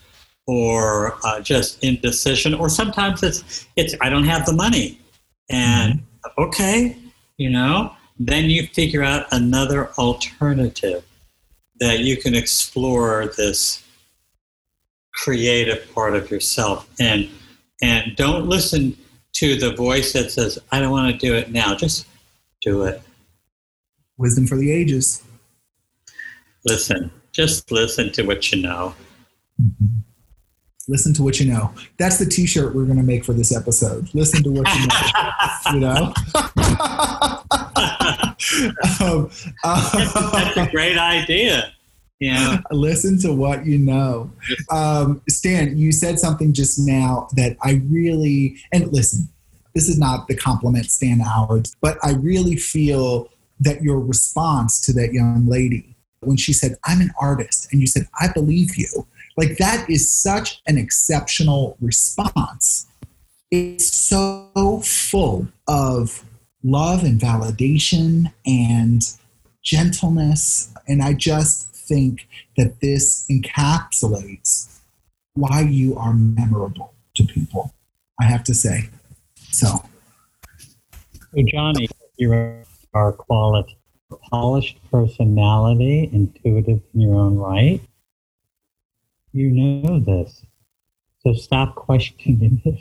or 0.47 1.19
uh, 1.25 1.41
just 1.41 1.85
indecision, 1.85 2.55
or 2.55 2.69
sometimes 2.69 3.23
it's 3.23 3.67
it's 3.77 3.95
I 4.01 4.09
don't 4.09 4.25
have 4.25 4.47
the 4.47 4.55
money, 4.55 4.99
and 5.51 5.95
mm-hmm. 5.95 6.43
okay, 6.43 6.97
you 7.37 7.51
know, 7.51 7.93
then 8.19 8.51
you 8.51 8.67
figure 8.69 9.03
out 9.03 9.27
another 9.31 9.91
alternative 9.99 11.05
that 11.81 12.01
you 12.01 12.17
can 12.17 12.35
explore 12.35 13.33
this 13.37 13.85
creative 15.15 15.93
part 15.95 16.15
of 16.15 16.31
yourself 16.31 16.89
and 17.01 17.29
and 17.83 18.15
don't 18.17 18.47
listen 18.47 18.97
to 19.33 19.57
the 19.57 19.75
voice 19.75 20.13
that 20.13 20.31
says 20.31 20.61
i 20.71 20.79
don't 20.79 20.93
want 20.93 21.13
to 21.13 21.19
do 21.19 21.35
it 21.35 21.51
now 21.51 21.75
just 21.75 22.07
do 22.61 22.85
it. 22.85 23.03
Wisdom 24.17 24.47
for 24.47 24.57
the 24.57 24.73
ages. 24.73 25.23
Listen, 26.65 27.11
just 27.33 27.71
listen 27.71 28.11
to 28.13 28.23
what 28.25 28.51
you 28.53 28.63
know. 28.63 28.95
Mm-hmm. 29.61 29.99
Listen 30.89 31.13
to 31.15 31.23
what 31.23 31.39
you 31.39 31.53
know. 31.53 31.73
That's 31.99 32.19
the 32.19 32.27
T-shirt 32.27 32.75
we're 32.75 32.87
going 32.87 32.97
to 32.97 33.05
make 33.05 33.25
for 33.25 33.35
this 33.35 33.55
episode. 33.55 34.13
Listen 34.15 34.43
to 34.43 34.51
what 34.51 34.67
you 34.75 34.87
know. 34.87 34.97
you 35.75 35.81
know. 35.81 36.15
um, 39.01 39.31
uh, 39.65 40.31
that's, 40.33 40.57
a 40.57 40.69
great 40.71 40.97
idea. 40.97 41.75
Yeah. 42.21 42.61
Listen 42.71 43.19
to 43.21 43.33
what 43.33 43.67
you 43.67 43.79
know. 43.79 44.31
Um, 44.71 45.21
Stan, 45.29 45.77
you 45.77 45.93
said 45.93 46.19
something 46.19 46.55
just 46.55 46.79
now 46.79 47.29
that 47.37 47.59
I 47.63 47.83
really 47.91 48.57
and 48.73 48.91
listen 48.93 49.29
this 49.75 49.89
is 49.89 49.99
not 49.99 50.29
the 50.29 50.37
compliment 50.37 50.87
Stan 50.87 51.21
Howard, 51.21 51.69
but 51.81 51.99
I 52.03 52.13
really 52.13 52.57
feel 52.57 53.29
that 53.61 53.83
your 53.83 54.01
response 54.01 54.81
to 54.83 54.93
that 54.95 55.13
young 55.13 55.47
lady 55.47 55.97
when 56.21 56.37
she 56.37 56.53
said, 56.53 56.77
I'm 56.85 57.01
an 57.01 57.13
artist, 57.21 57.73
and 57.73 57.81
you 57.81 57.87
said, 57.87 58.09
I 58.21 58.29
believe 58.33 58.77
you, 58.77 59.07
like 59.37 59.57
that 59.59 59.89
is 59.89 60.13
such 60.13 60.61
an 60.67 60.79
exceptional 60.79 61.77
response. 61.81 62.87
It's 63.51 63.87
so 63.87 64.83
full 64.85 65.49
of 65.67 66.25
love 66.63 67.05
and 67.05 67.21
validation 67.21 68.33
and 68.45 69.03
gentleness. 69.63 70.73
And 70.87 71.03
I 71.03 71.13
just 71.15 71.71
think 71.75 72.29
that 72.57 72.81
this 72.81 73.27
encapsulates 73.31 74.81
why 75.35 75.61
you 75.61 75.97
are 75.97 76.13
memorable 76.13 76.95
to 77.15 77.25
people, 77.25 77.75
I 78.21 78.25
have 78.25 78.45
to 78.45 78.55
say. 78.55 78.91
So, 79.51 79.67
so 79.67 81.43
Johnny, 81.47 81.89
you 82.17 82.33
are 82.95 83.13
quality, 83.13 83.77
polished 84.31 84.79
personality, 84.91 86.11
intuitive 86.13 86.81
in 86.95 87.01
your 87.01 87.15
own 87.17 87.37
right. 87.37 87.81
You 89.33 89.51
know 89.51 90.01
this. 90.01 90.45
So 91.21 91.33
stop 91.33 91.75
questioning 91.75 92.63
it. 92.65 92.79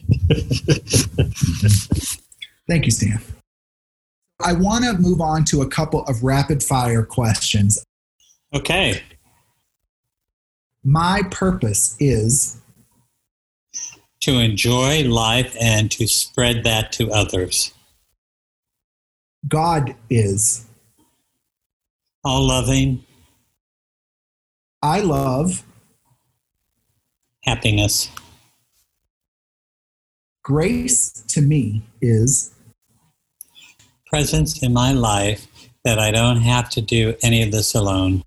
Thank 2.68 2.86
you, 2.86 2.92
Stan. 2.92 3.22
I 4.40 4.54
want 4.54 4.86
to 4.86 4.94
move 4.94 5.22
on 5.22 5.46
to 5.46 5.62
a 5.62 5.68
couple 5.68 6.04
of 6.04 6.24
rapid 6.24 6.62
fire 6.62 7.04
questions. 7.04 7.84
Okay. 8.54 9.02
My 10.84 11.24
purpose 11.32 11.96
is 12.00 12.62
to 14.28 14.40
enjoy 14.40 15.04
life 15.04 15.56
and 15.58 15.90
to 15.90 16.06
spread 16.06 16.66
that 16.66 16.92
to 16.92 17.10
others. 17.10 17.74
God 19.48 19.96
is 20.10 20.66
all 22.26 22.46
loving. 22.46 23.06
I 24.82 25.00
love 25.00 25.64
happiness. 27.44 28.10
Grace 30.44 31.10
to 31.30 31.42
me 31.42 31.84
is 32.02 32.54
presence 34.08 34.62
in 34.62 34.74
my 34.74 34.92
life 34.92 35.48
that 35.86 36.00
I 36.00 36.12
don't 36.12 36.42
have 36.42 36.70
to 36.72 36.82
do 36.82 37.16
any 37.24 37.44
of 37.44 37.52
this 37.52 37.74
alone. 37.74 38.24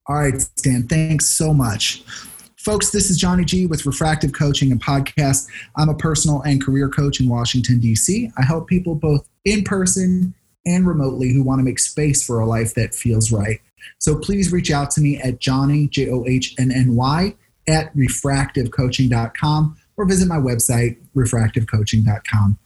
All 0.05 0.17
right, 0.17 0.39
Stan, 0.39 0.87
thanks 0.87 1.25
so 1.25 1.55
much. 1.55 2.03
Folks, 2.63 2.91
this 2.91 3.09
is 3.09 3.17
Johnny 3.17 3.43
G 3.43 3.65
with 3.67 3.85
Refractive 3.85 4.31
Coaching 4.31 4.71
and 4.71 4.81
Podcast. 4.81 5.49
I'm 5.75 5.89
a 5.89 5.93
personal 5.93 6.41
and 6.43 6.63
career 6.63 6.87
coach 6.87 7.19
in 7.19 7.27
Washington, 7.27 7.81
D.C. 7.81 8.31
I 8.37 8.45
help 8.45 8.69
people 8.69 8.95
both 8.95 9.27
in 9.43 9.65
person 9.65 10.33
and 10.65 10.87
remotely 10.87 11.33
who 11.33 11.43
want 11.43 11.59
to 11.59 11.63
make 11.63 11.77
space 11.77 12.25
for 12.25 12.39
a 12.39 12.45
life 12.45 12.73
that 12.75 12.95
feels 12.95 13.33
right. 13.33 13.59
So 13.99 14.17
please 14.17 14.53
reach 14.53 14.71
out 14.71 14.91
to 14.91 15.01
me 15.01 15.17
at 15.17 15.41
Johnny, 15.41 15.89
J 15.89 16.09
O 16.09 16.23
H 16.25 16.55
N 16.57 16.71
N 16.71 16.95
Y, 16.95 17.35
at 17.67 17.93
refractivecoaching.com 17.97 19.77
or 19.97 20.05
visit 20.05 20.29
my 20.29 20.37
website, 20.37 20.95
refractivecoaching.com. 21.17 22.57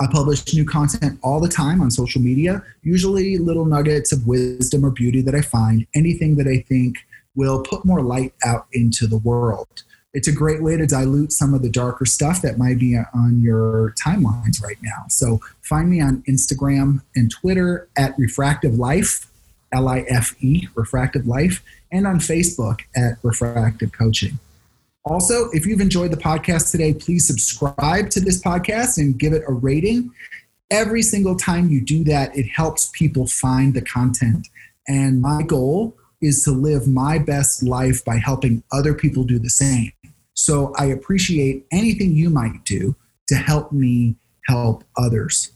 I 0.00 0.06
publish 0.10 0.52
new 0.52 0.64
content 0.64 1.20
all 1.22 1.40
the 1.40 1.48
time 1.48 1.80
on 1.80 1.92
social 1.92 2.20
media, 2.20 2.64
usually 2.82 3.38
little 3.38 3.66
nuggets 3.66 4.10
of 4.10 4.26
wisdom 4.26 4.84
or 4.84 4.90
beauty 4.90 5.22
that 5.22 5.36
I 5.36 5.42
find, 5.42 5.86
anything 5.94 6.34
that 6.38 6.48
I 6.48 6.64
think 6.68 6.96
will 7.34 7.62
put 7.62 7.84
more 7.84 8.02
light 8.02 8.34
out 8.44 8.66
into 8.72 9.06
the 9.06 9.18
world. 9.18 9.84
It's 10.14 10.26
a 10.26 10.32
great 10.32 10.62
way 10.62 10.76
to 10.76 10.86
dilute 10.86 11.32
some 11.32 11.52
of 11.52 11.62
the 11.62 11.68
darker 11.68 12.06
stuff 12.06 12.40
that 12.42 12.56
might 12.56 12.78
be 12.78 12.96
on 12.96 13.40
your 13.40 13.94
timelines 14.02 14.62
right 14.62 14.78
now. 14.82 15.04
So 15.08 15.40
find 15.60 15.90
me 15.90 16.00
on 16.00 16.22
Instagram 16.22 17.02
and 17.14 17.30
Twitter 17.30 17.88
at 17.96 18.18
Refractive 18.18 18.74
Life, 18.76 19.26
L 19.70 19.86
I 19.86 20.06
F 20.08 20.34
E, 20.42 20.66
Refractive 20.74 21.26
Life, 21.26 21.62
and 21.92 22.06
on 22.06 22.20
Facebook 22.20 22.80
at 22.96 23.18
Refractive 23.22 23.92
Coaching. 23.92 24.38
Also, 25.04 25.50
if 25.52 25.66
you've 25.66 25.80
enjoyed 25.80 26.10
the 26.10 26.16
podcast 26.16 26.70
today, 26.70 26.94
please 26.94 27.26
subscribe 27.26 28.08
to 28.10 28.20
this 28.20 28.42
podcast 28.42 28.96
and 28.96 29.18
give 29.18 29.34
it 29.34 29.42
a 29.46 29.52
rating. 29.52 30.10
Every 30.70 31.02
single 31.02 31.36
time 31.36 31.68
you 31.68 31.82
do 31.82 32.02
that, 32.04 32.36
it 32.36 32.46
helps 32.48 32.90
people 32.94 33.26
find 33.26 33.74
the 33.74 33.82
content. 33.82 34.48
And 34.86 35.20
my 35.20 35.42
goal 35.42 35.97
is 36.20 36.42
to 36.44 36.50
live 36.50 36.86
my 36.86 37.18
best 37.18 37.62
life 37.62 38.04
by 38.04 38.16
helping 38.16 38.62
other 38.72 38.94
people 38.94 39.24
do 39.24 39.38
the 39.38 39.50
same. 39.50 39.92
So 40.34 40.72
I 40.76 40.86
appreciate 40.86 41.66
anything 41.72 42.12
you 42.12 42.30
might 42.30 42.64
do 42.64 42.96
to 43.28 43.36
help 43.36 43.72
me 43.72 44.16
help 44.46 44.84
others. 44.96 45.52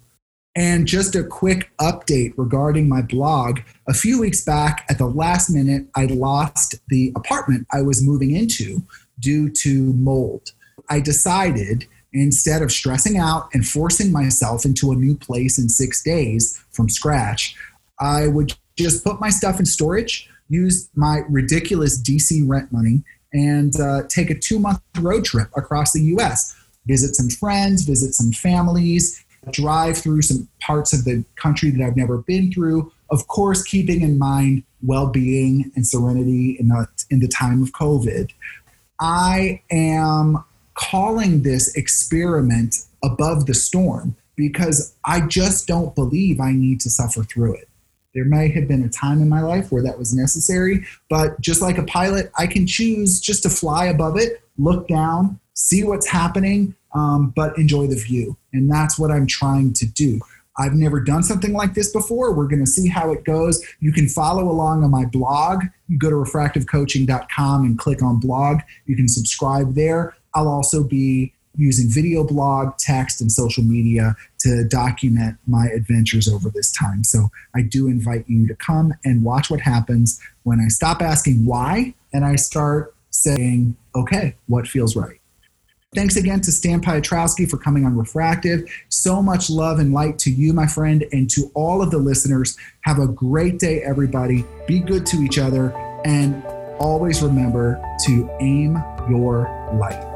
And 0.55 0.87
just 0.87 1.15
a 1.15 1.25
quick 1.25 1.71
update 1.81 2.35
regarding 2.37 2.89
my 2.89 3.01
blog. 3.01 3.61
A 3.89 3.95
few 3.95 4.21
weeks 4.21 4.45
back, 4.45 4.85
at 4.91 4.99
the 4.99 5.07
last 5.07 5.49
minute, 5.49 5.87
I 5.97 6.07
lost 6.07 6.75
the 6.89 7.11
apartment 7.17 7.67
I 7.73 7.81
was 7.81 8.07
moving 8.07 8.37
into 8.37 8.83
due 9.19 9.49
to 9.51 9.93
mold. 9.95 10.51
I 10.91 11.01
decided 11.01 11.87
instead 12.13 12.61
of 12.61 12.71
stressing 12.71 13.17
out 13.17 13.49
and 13.55 13.67
forcing 13.67 14.13
myself 14.13 14.67
into 14.67 14.93
a 14.93 14.97
new 14.97 15.17
place 15.17 15.59
in 15.59 15.71
six 15.71 16.03
days 16.03 16.63
from 16.71 16.91
scratch, 16.91 17.57
I 17.99 18.27
would 18.27 18.53
just 18.77 19.05
put 19.05 19.21
my 19.21 19.31
stuff 19.31 19.59
in 19.59 19.65
storage 19.65 20.29
use 20.53 20.89
my 20.95 21.23
ridiculous 21.29 22.01
DC 22.01 22.43
rent 22.47 22.71
money 22.71 23.03
and 23.33 23.79
uh, 23.81 24.03
take 24.09 24.31
a 24.31 24.39
two 24.39 24.59
month 24.59 24.81
road 25.01 25.25
trip 25.25 25.49
across 25.57 25.93
the 25.93 26.03
US, 26.17 26.55
visit 26.87 27.17
some 27.17 27.31
friends, 27.31 27.83
visit 27.83 28.13
some 28.13 28.33
families, 28.33 29.25
drive 29.51 29.97
through 29.97 30.23
some 30.23 30.49
parts 30.61 30.93
of 30.93 31.05
the 31.05 31.25
country 31.37 31.71
that 31.71 31.83
I've 31.85 31.97
never 31.97 32.19
been 32.19 32.53
through. 32.53 32.93
Of 33.11 33.27
course, 33.29 33.63
keeping 33.63 34.03
in 34.03 34.19
mind 34.19 34.65
well 34.83 35.09
being 35.09 35.73
and 35.75 35.87
serenity 35.87 36.57
in 36.59 36.69
the, 36.69 36.87
in 37.11 37.21
the 37.21 37.29
time 37.29 37.63
of 37.63 37.73
COVID. 37.73 38.31
I 39.01 39.63
am 39.71 40.45
calling 40.75 41.43
this 41.43 41.75
experiment 41.77 42.77
above 43.03 43.47
the 43.47 43.55
storm 43.55 44.17
because 44.37 44.95
I 45.05 45.27
just 45.27 45.67
don't 45.67 45.95
believe 45.95 46.41
I 46.41 46.53
need 46.53 46.81
to 46.81 46.91
suffer 46.91 47.23
through 47.23 47.55
it. 47.55 47.69
There 48.15 48.25
may 48.25 48.49
have 48.51 48.69
been 48.69 48.85
a 48.85 48.89
time 48.89 49.23
in 49.23 49.29
my 49.29 49.41
life 49.41 49.73
where 49.73 49.83
that 49.83 49.99
was 49.99 50.15
necessary, 50.15 50.85
but 51.09 51.41
just 51.41 51.63
like 51.63 51.79
a 51.79 51.85
pilot, 51.85 52.31
I 52.39 52.47
can 52.47 52.67
choose 52.67 53.21
just 53.21 53.43
to 53.45 53.51
fly 53.51 53.87
above 53.87 54.19
it, 54.19 54.43
look 54.59 54.87
down, 54.89 55.41
see 55.55 55.83
what's 55.83 56.07
happening, 56.07 56.75
um, 56.95 57.33
but 57.35 57.57
enjoy 57.57 57.87
the 57.87 57.97
view. 57.97 58.37
And 58.53 58.71
that's 58.71 58.99
what 58.99 59.11
I'm 59.11 59.27
trying 59.27 59.73
to 59.75 59.87
do. 59.87 60.21
I've 60.59 60.75
never 60.75 61.01
done 61.01 61.23
something 61.23 61.55
like 61.55 61.73
this 61.75 61.91
before. 61.91 62.35
We're 62.35 62.47
going 62.47 62.65
to 62.65 62.71
see 62.71 62.89
how 62.89 63.11
it 63.13 63.25
goes. 63.25 63.65
You 63.81 63.93
can 63.93 64.09
follow 64.09 64.51
along 64.51 64.85
on 64.85 64.91
my 64.91 65.07
blog. 65.07 65.65
You 65.89 65.99
go 65.99 66.11
to 66.11 66.17
refractivecoaching.com 66.17 67.65
and 67.65 67.79
click 67.79 68.03
on 68.03 68.21
blog. 68.21 68.59
You 68.85 68.97
can 68.97 69.09
subscribe 69.09 69.75
there. 69.75 70.15
I'll 70.35 70.49
also 70.49 70.85
be 70.85 71.33
using 71.57 71.89
video 71.89 72.25
blog, 72.25 72.77
text, 72.79 73.21
and 73.21 73.31
social 73.31 73.63
media 73.63 74.17
to 74.41 74.65
document 74.65 75.37
my 75.47 75.67
adventures 75.67 76.29
over 76.29 76.51
this 76.51 76.73
time. 76.73 77.05
So 77.05 77.29
I 77.55 77.63
do 77.63 77.89
invite 77.89 78.25
you 78.29 78.47
to 78.49 78.55
come 78.55 78.95
and 79.05 79.23
watch 79.23 79.51
what 79.51 79.61
happens 79.61 80.21
when 80.45 80.61
I 80.61 80.69
stop 80.69 81.03
asking 81.03 81.45
why 81.45 81.95
and 82.13 82.25
I 82.25 82.37
start 82.37 82.95
saying, 83.11 83.77
okay, 83.95 84.37
what 84.47 84.67
feels 84.67 84.97
right? 84.97 85.19
Thanks 85.95 86.17
again 86.17 86.41
to 86.41 86.53
Stan 86.53 86.81
Piotrowski 86.81 87.49
for 87.49 87.59
coming 87.59 87.85
on 87.85 87.95
Refractive. 87.95 88.65
So 88.89 89.21
much 89.21 89.51
love 89.51 89.79
and 89.79 89.93
light 89.93 90.19
to 90.21 90.31
you, 90.31 90.55
my 90.55 90.67
friend, 90.67 91.05
and 91.13 91.29
to 91.31 91.51
all 91.53 91.83
of 91.83 91.91
the 91.91 91.99
listeners. 91.99 92.57
Have 92.81 92.99
a 92.99 93.07
great 93.07 93.59
day, 93.59 93.83
everybody. 93.83 94.47
Be 94.67 94.81
good 94.81 95.05
to 95.07 95.19
each 95.19 95.39
other, 95.39 95.71
and 96.07 96.43
always 96.79 97.23
remember 97.23 97.79
to 98.07 98.31
aim 98.41 98.83
your 99.11 99.43
light. 99.75 100.12